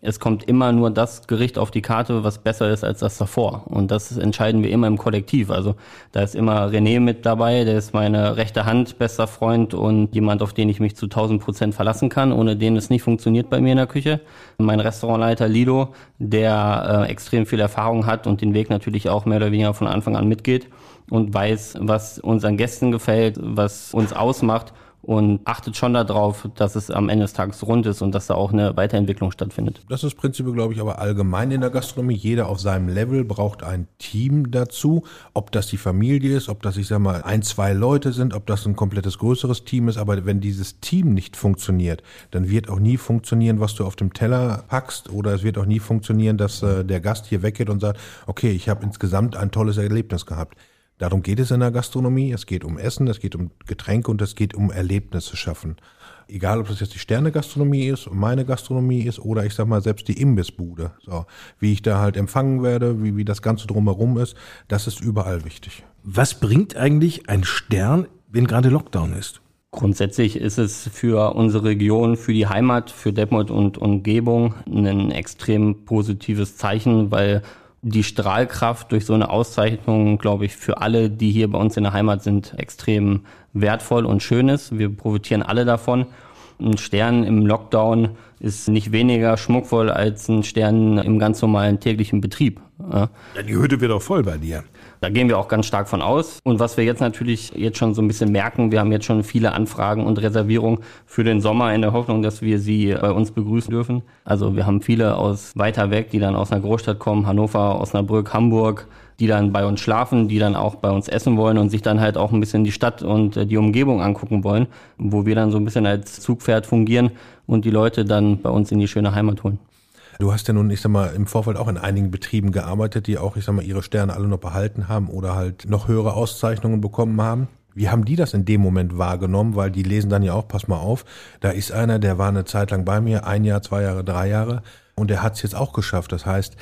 es 0.04 0.18
kommt 0.18 0.48
immer 0.48 0.72
nur 0.72 0.90
das 0.90 1.28
Gericht 1.28 1.58
auf 1.58 1.70
die 1.70 1.80
Karte, 1.80 2.24
was 2.24 2.38
besser 2.38 2.68
ist 2.70 2.82
als 2.82 2.98
das 2.98 3.18
davor. 3.18 3.62
Und 3.66 3.92
das 3.92 4.16
entscheiden 4.16 4.64
wir 4.64 4.70
immer 4.70 4.88
im 4.88 4.98
Kollektiv. 4.98 5.48
Also 5.48 5.76
da 6.10 6.22
ist 6.22 6.34
immer 6.34 6.66
René 6.66 6.98
mit 6.98 7.24
dabei, 7.24 7.62
der 7.62 7.78
ist 7.78 7.94
meine 7.94 8.36
rechte 8.36 8.64
Hand, 8.66 8.98
bester 8.98 9.28
Freund 9.28 9.74
und 9.74 10.12
jemand, 10.12 10.42
auf 10.42 10.54
den 10.54 10.68
ich 10.68 10.80
mich 10.80 10.96
zu 10.96 11.06
1000 11.06 11.40
Prozent 11.40 11.76
verlassen 11.76 12.08
kann, 12.08 12.32
ohne 12.32 12.56
den 12.56 12.76
es 12.76 12.90
nicht 12.90 13.04
funktioniert 13.04 13.48
bei 13.48 13.60
mir 13.60 13.70
in 13.70 13.78
der 13.78 13.86
Küche. 13.86 14.20
Mein 14.58 14.80
Restaurantleiter 14.80 15.46
Lido, 15.46 15.94
der 16.18 17.04
äh, 17.06 17.10
extrem 17.10 17.46
viel 17.46 17.60
Erfahrung 17.60 18.04
hat 18.04 18.26
und 18.26 18.40
den 18.40 18.54
Weg 18.54 18.70
natürlich 18.70 19.08
auch 19.08 19.24
mehr 19.24 19.36
oder 19.36 19.52
weniger 19.52 19.72
von 19.72 19.86
Anfang 19.86 20.16
an 20.16 20.26
mitgeht 20.26 20.66
und 21.10 21.32
weiß, 21.32 21.76
was 21.78 22.18
unseren 22.18 22.56
Gästen 22.56 22.90
gefällt, 22.90 23.38
was 23.40 23.94
uns 23.94 24.12
ausmacht 24.12 24.72
und 25.02 25.40
achtet 25.44 25.76
schon 25.76 25.94
darauf, 25.94 26.48
dass 26.54 26.76
es 26.76 26.90
am 26.90 27.08
Ende 27.08 27.24
des 27.24 27.32
Tages 27.32 27.66
rund 27.66 27.86
ist 27.86 28.02
und 28.02 28.14
dass 28.14 28.28
da 28.28 28.34
auch 28.34 28.52
eine 28.52 28.76
Weiterentwicklung 28.76 29.32
stattfindet. 29.32 29.80
Das 29.88 30.04
ist 30.04 30.14
prinzipiell, 30.14 30.54
glaube 30.54 30.74
ich, 30.74 30.80
aber 30.80 31.00
allgemein 31.00 31.50
in 31.50 31.60
der 31.60 31.70
Gastronomie. 31.70 32.14
Jeder 32.14 32.48
auf 32.48 32.60
seinem 32.60 32.88
Level 32.88 33.24
braucht 33.24 33.64
ein 33.64 33.88
Team 33.98 34.52
dazu. 34.52 35.02
Ob 35.34 35.50
das 35.50 35.66
die 35.66 35.76
Familie 35.76 36.36
ist, 36.36 36.48
ob 36.48 36.62
das, 36.62 36.76
ich 36.76 36.86
sag 36.86 37.00
mal, 37.00 37.22
ein, 37.22 37.42
zwei 37.42 37.72
Leute 37.72 38.12
sind, 38.12 38.32
ob 38.32 38.46
das 38.46 38.64
ein 38.64 38.76
komplettes 38.76 39.18
größeres 39.18 39.64
Team 39.64 39.88
ist. 39.88 39.98
Aber 39.98 40.24
wenn 40.24 40.40
dieses 40.40 40.78
Team 40.78 41.14
nicht 41.14 41.36
funktioniert, 41.36 42.02
dann 42.30 42.48
wird 42.48 42.70
auch 42.70 42.78
nie 42.78 42.96
funktionieren, 42.96 43.58
was 43.58 43.74
du 43.74 43.84
auf 43.84 43.96
dem 43.96 44.12
Teller 44.12 44.64
packst. 44.68 45.10
Oder 45.10 45.34
es 45.34 45.42
wird 45.42 45.58
auch 45.58 45.66
nie 45.66 45.80
funktionieren, 45.80 46.36
dass 46.36 46.62
äh, 46.62 46.84
der 46.84 47.00
Gast 47.00 47.26
hier 47.26 47.42
weggeht 47.42 47.70
und 47.70 47.80
sagt, 47.80 47.98
okay, 48.26 48.52
ich 48.52 48.68
habe 48.68 48.84
insgesamt 48.84 49.36
ein 49.36 49.50
tolles 49.50 49.78
Erlebnis 49.78 50.26
gehabt. 50.26 50.56
Darum 51.02 51.24
geht 51.24 51.40
es 51.40 51.50
in 51.50 51.58
der 51.58 51.72
Gastronomie. 51.72 52.30
Es 52.30 52.46
geht 52.46 52.62
um 52.62 52.78
Essen, 52.78 53.08
es 53.08 53.18
geht 53.18 53.34
um 53.34 53.50
Getränke 53.66 54.08
und 54.08 54.22
es 54.22 54.36
geht 54.36 54.54
um 54.54 54.70
Erlebnisse 54.70 55.36
schaffen. 55.36 55.74
Egal, 56.28 56.60
ob 56.60 56.68
das 56.68 56.78
jetzt 56.78 56.94
die 56.94 57.00
Sterne-Gastronomie 57.00 57.88
ist, 57.88 58.08
meine 58.12 58.44
Gastronomie 58.44 59.02
ist 59.02 59.18
oder 59.18 59.44
ich 59.44 59.52
sag 59.52 59.66
mal 59.66 59.82
selbst 59.82 60.06
die 60.06 60.20
Imbissbude. 60.20 60.92
So, 61.00 61.26
wie 61.58 61.72
ich 61.72 61.82
da 61.82 61.98
halt 61.98 62.16
empfangen 62.16 62.62
werde, 62.62 63.02
wie, 63.02 63.16
wie 63.16 63.24
das 63.24 63.42
Ganze 63.42 63.66
drumherum 63.66 64.16
ist, 64.16 64.36
das 64.68 64.86
ist 64.86 65.00
überall 65.00 65.44
wichtig. 65.44 65.82
Was 66.04 66.34
bringt 66.38 66.76
eigentlich 66.76 67.28
ein 67.28 67.42
Stern, 67.42 68.06
wenn 68.28 68.46
gerade 68.46 68.68
Lockdown 68.68 69.14
ist? 69.14 69.40
Grundsätzlich 69.72 70.36
ist 70.36 70.58
es 70.58 70.88
für 70.92 71.34
unsere 71.34 71.64
Region, 71.64 72.16
für 72.16 72.32
die 72.32 72.46
Heimat, 72.46 72.92
für 72.92 73.12
Detmold 73.12 73.50
und 73.50 73.76
Umgebung 73.76 74.54
ein 74.66 75.10
extrem 75.10 75.84
positives 75.84 76.56
Zeichen, 76.56 77.10
weil 77.10 77.42
die 77.82 78.04
Strahlkraft 78.04 78.92
durch 78.92 79.04
so 79.04 79.12
eine 79.12 79.28
Auszeichnung, 79.28 80.18
glaube 80.18 80.44
ich, 80.44 80.56
für 80.56 80.78
alle, 80.80 81.10
die 81.10 81.32
hier 81.32 81.50
bei 81.50 81.58
uns 81.58 81.76
in 81.76 81.82
der 81.82 81.92
Heimat 81.92 82.22
sind, 82.22 82.54
extrem 82.56 83.22
wertvoll 83.52 84.06
und 84.06 84.22
schön 84.22 84.48
ist. 84.48 84.78
Wir 84.78 84.88
profitieren 84.88 85.42
alle 85.42 85.64
davon. 85.64 86.06
Ein 86.60 86.78
Stern 86.78 87.24
im 87.24 87.44
Lockdown 87.44 88.10
ist 88.38 88.68
nicht 88.68 88.92
weniger 88.92 89.36
schmuckvoll 89.36 89.90
als 89.90 90.28
ein 90.28 90.44
Stern 90.44 90.98
im 90.98 91.18
ganz 91.18 91.42
normalen 91.42 91.80
täglichen 91.80 92.20
Betrieb. 92.20 92.60
Ja, 92.78 93.08
die 93.46 93.54
Hütte 93.54 93.80
wird 93.80 93.90
auch 93.90 94.02
voll 94.02 94.22
bei 94.22 94.38
dir. 94.38 94.62
Da 95.02 95.08
gehen 95.08 95.28
wir 95.28 95.36
auch 95.36 95.48
ganz 95.48 95.66
stark 95.66 95.88
von 95.88 96.00
aus. 96.00 96.38
Und 96.44 96.60
was 96.60 96.76
wir 96.76 96.84
jetzt 96.84 97.00
natürlich 97.00 97.50
jetzt 97.56 97.76
schon 97.76 97.92
so 97.92 98.00
ein 98.00 98.06
bisschen 98.06 98.30
merken, 98.30 98.70
wir 98.70 98.78
haben 98.78 98.92
jetzt 98.92 99.04
schon 99.04 99.24
viele 99.24 99.50
Anfragen 99.50 100.06
und 100.06 100.22
Reservierungen 100.22 100.78
für 101.06 101.24
den 101.24 101.40
Sommer 101.40 101.74
in 101.74 101.82
der 101.82 101.92
Hoffnung, 101.92 102.22
dass 102.22 102.40
wir 102.40 102.60
sie 102.60 102.94
bei 102.94 103.10
uns 103.10 103.32
begrüßen 103.32 103.72
dürfen. 103.72 104.02
Also 104.24 104.54
wir 104.54 104.64
haben 104.64 104.80
viele 104.80 105.16
aus 105.16 105.56
weiter 105.56 105.90
weg, 105.90 106.10
die 106.10 106.20
dann 106.20 106.36
aus 106.36 106.52
einer 106.52 106.60
Großstadt 106.60 107.00
kommen, 107.00 107.26
Hannover, 107.26 107.80
Osnabrück, 107.80 108.32
Hamburg, 108.32 108.86
die 109.18 109.26
dann 109.26 109.52
bei 109.52 109.66
uns 109.66 109.80
schlafen, 109.80 110.28
die 110.28 110.38
dann 110.38 110.54
auch 110.54 110.76
bei 110.76 110.90
uns 110.90 111.08
essen 111.08 111.36
wollen 111.36 111.58
und 111.58 111.70
sich 111.70 111.82
dann 111.82 112.00
halt 112.00 112.16
auch 112.16 112.30
ein 112.30 112.38
bisschen 112.38 112.62
die 112.62 112.70
Stadt 112.70 113.02
und 113.02 113.50
die 113.50 113.56
Umgebung 113.56 114.00
angucken 114.00 114.44
wollen, 114.44 114.68
wo 114.98 115.26
wir 115.26 115.34
dann 115.34 115.50
so 115.50 115.58
ein 115.58 115.64
bisschen 115.64 115.84
als 115.84 116.20
Zugpferd 116.20 116.64
fungieren 116.64 117.10
und 117.48 117.64
die 117.64 117.70
Leute 117.70 118.04
dann 118.04 118.40
bei 118.40 118.50
uns 118.50 118.70
in 118.70 118.78
die 118.78 118.86
schöne 118.86 119.12
Heimat 119.12 119.42
holen. 119.42 119.58
Du 120.22 120.32
hast 120.32 120.46
ja 120.46 120.54
nun, 120.54 120.70
ich 120.70 120.80
sag 120.80 120.92
mal, 120.92 121.12
im 121.16 121.26
Vorfeld 121.26 121.56
auch 121.56 121.66
in 121.66 121.76
einigen 121.76 122.12
Betrieben 122.12 122.52
gearbeitet, 122.52 123.08
die 123.08 123.18
auch, 123.18 123.36
ich 123.36 123.44
sag 123.44 123.56
mal, 123.56 123.64
ihre 123.64 123.82
Sterne 123.82 124.14
alle 124.14 124.28
noch 124.28 124.38
behalten 124.38 124.86
haben 124.86 125.08
oder 125.08 125.34
halt 125.34 125.68
noch 125.68 125.88
höhere 125.88 126.12
Auszeichnungen 126.12 126.80
bekommen 126.80 127.20
haben. 127.20 127.48
Wie 127.74 127.88
haben 127.88 128.04
die 128.04 128.14
das 128.14 128.32
in 128.32 128.44
dem 128.44 128.60
Moment 128.60 128.96
wahrgenommen? 128.96 129.56
Weil 129.56 129.72
die 129.72 129.82
lesen 129.82 130.10
dann 130.10 130.22
ja 130.22 130.34
auch, 130.34 130.46
pass 130.46 130.68
mal 130.68 130.76
auf, 130.78 131.04
da 131.40 131.50
ist 131.50 131.72
einer, 131.72 131.98
der 131.98 132.18
war 132.18 132.28
eine 132.28 132.44
Zeit 132.44 132.70
lang 132.70 132.84
bei 132.84 133.00
mir, 133.00 133.26
ein 133.26 133.42
Jahr, 133.42 133.62
zwei 133.62 133.82
Jahre, 133.82 134.04
drei 134.04 134.28
Jahre, 134.28 134.62
und 134.94 135.10
der 135.10 135.24
hat 135.24 135.34
es 135.34 135.42
jetzt 135.42 135.56
auch 135.56 135.72
geschafft. 135.72 136.12
Das 136.12 136.24
heißt, 136.24 136.56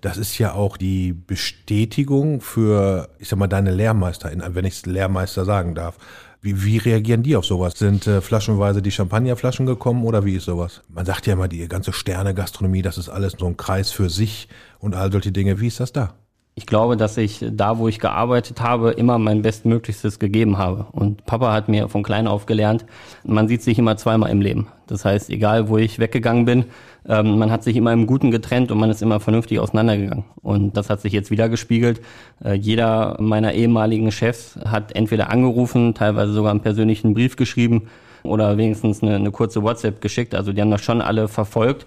das 0.00 0.16
ist 0.16 0.38
ja 0.38 0.52
auch 0.52 0.76
die 0.76 1.12
Bestätigung 1.12 2.40
für, 2.40 3.08
ich 3.18 3.28
sag 3.28 3.40
mal, 3.40 3.48
deine 3.48 3.72
Lehrmeister, 3.72 4.30
wenn 4.54 4.64
ich 4.64 4.86
Lehrmeister 4.86 5.44
sagen 5.44 5.74
darf. 5.74 5.98
Wie, 6.42 6.64
wie 6.64 6.78
reagieren 6.78 7.22
die 7.22 7.36
auf 7.36 7.44
sowas? 7.44 7.78
Sind 7.78 8.06
äh, 8.06 8.22
flaschenweise 8.22 8.80
die 8.80 8.90
Champagnerflaschen 8.90 9.66
gekommen 9.66 10.04
oder 10.04 10.24
wie 10.24 10.36
ist 10.36 10.46
sowas? 10.46 10.80
Man 10.88 11.04
sagt 11.04 11.26
ja 11.26 11.34
immer, 11.34 11.48
die 11.48 11.68
ganze 11.68 11.92
Sterne-Gastronomie, 11.92 12.80
das 12.80 12.96
ist 12.96 13.10
alles 13.10 13.36
so 13.38 13.46
ein 13.46 13.58
Kreis 13.58 13.90
für 13.90 14.08
sich 14.08 14.48
und 14.78 14.94
all 14.94 15.12
solche 15.12 15.32
Dinge. 15.32 15.60
Wie 15.60 15.66
ist 15.66 15.80
das 15.80 15.92
da? 15.92 16.14
Ich 16.60 16.66
glaube, 16.66 16.98
dass 16.98 17.16
ich 17.16 17.42
da, 17.52 17.78
wo 17.78 17.88
ich 17.88 18.00
gearbeitet 18.00 18.60
habe, 18.60 18.90
immer 18.90 19.18
mein 19.18 19.40
Bestmöglichstes 19.40 20.18
gegeben 20.18 20.58
habe. 20.58 20.88
Und 20.92 21.24
Papa 21.24 21.54
hat 21.54 21.70
mir 21.70 21.88
von 21.88 22.02
klein 22.02 22.26
auf 22.26 22.44
gelernt, 22.44 22.84
man 23.24 23.48
sieht 23.48 23.62
sich 23.62 23.78
immer 23.78 23.96
zweimal 23.96 24.30
im 24.30 24.42
Leben. 24.42 24.66
Das 24.86 25.06
heißt, 25.06 25.30
egal 25.30 25.70
wo 25.70 25.78
ich 25.78 25.98
weggegangen 25.98 26.44
bin, 26.44 26.66
ähm, 27.08 27.38
man 27.38 27.50
hat 27.50 27.62
sich 27.64 27.76
immer 27.76 27.94
im 27.94 28.06
Guten 28.06 28.30
getrennt 28.30 28.70
und 28.70 28.76
man 28.76 28.90
ist 28.90 29.00
immer 29.00 29.20
vernünftig 29.20 29.58
auseinandergegangen. 29.58 30.24
Und 30.42 30.76
das 30.76 30.90
hat 30.90 31.00
sich 31.00 31.14
jetzt 31.14 31.30
wieder 31.30 31.48
gespiegelt. 31.48 32.02
Äh, 32.44 32.56
jeder 32.56 33.16
meiner 33.20 33.54
ehemaligen 33.54 34.12
Chefs 34.12 34.58
hat 34.62 34.94
entweder 34.94 35.30
angerufen, 35.30 35.94
teilweise 35.94 36.34
sogar 36.34 36.50
einen 36.50 36.60
persönlichen 36.60 37.14
Brief 37.14 37.36
geschrieben 37.36 37.88
oder 38.22 38.58
wenigstens 38.58 39.02
eine, 39.02 39.14
eine 39.14 39.30
kurze 39.30 39.62
WhatsApp 39.62 40.02
geschickt. 40.02 40.34
Also 40.34 40.52
die 40.52 40.60
haben 40.60 40.70
das 40.70 40.82
schon 40.82 41.00
alle 41.00 41.26
verfolgt. 41.28 41.86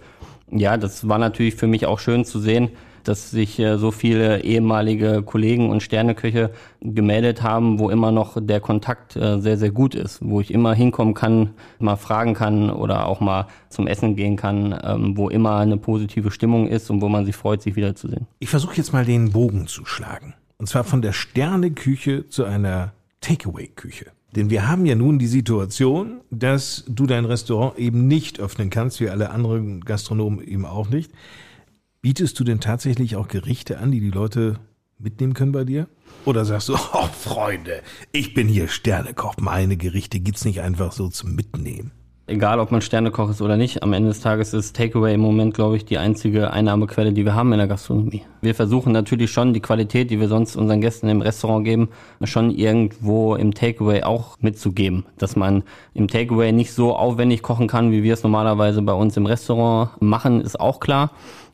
Ja, 0.50 0.78
das 0.78 1.08
war 1.08 1.20
natürlich 1.20 1.54
für 1.54 1.68
mich 1.68 1.86
auch 1.86 2.00
schön 2.00 2.26
zu 2.26 2.40
sehen, 2.40 2.72
dass 3.08 3.32
sich 3.32 3.60
äh, 3.60 3.78
so 3.78 3.92
viele 3.92 4.44
ehemalige 4.44 5.24
Kollegen 5.24 5.70
und 5.70 5.84
Sterneköche 5.84 6.52
gemeldet 6.82 7.42
haben, 7.44 7.80
wo 7.80 7.90
immer 7.90 8.12
noch 8.12 8.38
der 8.40 8.60
Kontakt 8.60 9.16
äh, 9.16 9.40
sehr, 9.40 9.58
sehr 9.58 9.72
gut 9.72 9.96
ist, 9.96 10.20
wo 10.22 10.42
ich 10.42 10.54
immer 10.54 10.74
hinkommen 10.74 11.14
kann, 11.14 11.52
mal 11.80 11.96
fragen 11.96 12.34
kann 12.34 12.70
oder 12.70 13.06
auch 13.08 13.20
mal 13.20 13.48
zum 13.70 13.88
Essen 13.88 14.16
gehen 14.16 14.36
kann, 14.36 14.78
ähm, 14.84 15.18
wo 15.18 15.30
immer 15.30 15.58
eine 15.58 15.78
positive 15.78 16.32
Stimmung 16.32 16.68
ist 16.68 16.90
und 16.90 17.02
wo 17.02 17.10
man 17.10 17.26
sich 17.26 17.36
freut, 17.36 17.62
sich 17.62 17.76
wiederzusehen. 17.76 18.28
Ich 18.40 18.50
versuche 18.50 18.76
jetzt 18.76 18.94
mal 18.94 19.06
den 19.06 19.32
Bogen 19.32 19.68
zu 19.68 19.86
schlagen. 19.86 20.34
Und 20.58 20.68
zwar 20.68 20.84
von 20.84 21.02
der 21.02 21.14
Sterneküche 21.14 22.30
zu 22.30 22.46
einer 22.46 22.94
Takeaway-Küche. 23.22 24.08
Denn 24.36 24.50
wir 24.50 24.68
haben 24.68 24.86
ja 24.86 24.96
nun 24.96 25.20
die 25.20 25.28
Situation, 25.28 26.22
dass 26.32 26.86
du 26.88 27.06
dein 27.06 27.26
Restaurant 27.26 27.78
eben 27.78 28.08
nicht 28.08 28.40
öffnen 28.40 28.70
kannst, 28.70 29.00
wie 29.00 29.10
alle 29.10 29.30
anderen 29.30 29.82
Gastronomen 29.82 30.44
eben 30.44 30.66
auch 30.66 30.90
nicht. 30.90 31.12
Bietest 32.04 32.38
du 32.38 32.44
denn 32.44 32.60
tatsächlich 32.60 33.16
auch 33.16 33.30
Gerichte 33.30 33.80
an, 33.80 33.90
die 33.90 34.02
die 34.02 34.12
Leute 34.12 34.60
mitnehmen 35.00 35.34
können 35.34 35.54
bei 35.54 35.64
dir? 35.64 35.88
Oder 36.26 36.44
sagst 36.44 36.68
du, 36.68 36.74
oh 36.94 37.08
Freunde, 37.18 37.82
ich 38.12 38.34
bin 38.34 38.50
hier 38.50 38.68
Sternekoch, 38.68 39.36
meine 39.40 39.78
Gerichte 39.78 40.20
gibt's 40.20 40.44
nicht 40.44 40.60
einfach 40.60 40.92
so 40.92 41.08
zum 41.08 41.34
Mitnehmen? 41.34 41.92
Egal, 42.26 42.60
ob 42.60 42.72
man 42.72 42.82
Sternekoch 42.82 43.30
ist 43.30 43.42
oder 43.42 43.58
nicht, 43.58 43.84
am 43.84 43.94
Ende 43.94 44.10
des 44.10 44.20
Tages 44.22 44.54
ist 44.54 44.76
Takeaway 44.76 45.14
im 45.14 45.22
Moment, 45.22 45.54
glaube 45.54 45.78
ich, 45.78 45.84
die 45.84 45.98
einzige 45.98 46.52
Einnahmequelle, 46.52 47.12
die 47.12 47.26
wir 47.26 47.36
haben 47.36 47.52
in 47.52 47.60
der 47.60 47.68
Gastronomie. 47.68 48.24
Wir 48.42 48.56
versuchen 48.56 48.94
natürlich 48.94 49.32
schon 49.32 49.54
die 49.54 49.60
Qualität, 49.60 50.10
die 50.10 50.22
wir 50.22 50.30
sonst 50.30 50.56
unseren 50.56 50.80
Gästen 50.80 51.10
im 51.10 51.22
Restaurant 51.22 51.66
geben, 51.66 51.90
schon 52.24 52.50
irgendwo 52.50 53.36
im 53.36 53.54
Takeaway 53.54 54.04
auch 54.04 54.38
mitzugeben. 54.40 55.06
Dass 55.18 55.36
man 55.36 55.64
im 55.94 56.08
Takeaway 56.08 56.54
nicht 56.54 56.72
so 56.72 56.96
aufwendig 56.96 57.44
kochen 57.44 57.68
kann, 57.68 57.92
wie 57.92 58.04
wir 58.04 58.14
es 58.14 58.24
normalerweise 58.24 58.82
bei 58.82 58.94
uns 58.94 59.18
im 59.18 59.26
Restaurant 59.26 60.02
machen, 60.02 60.40
ist 60.40 60.60
auch 60.60 60.80
klar. 60.80 61.12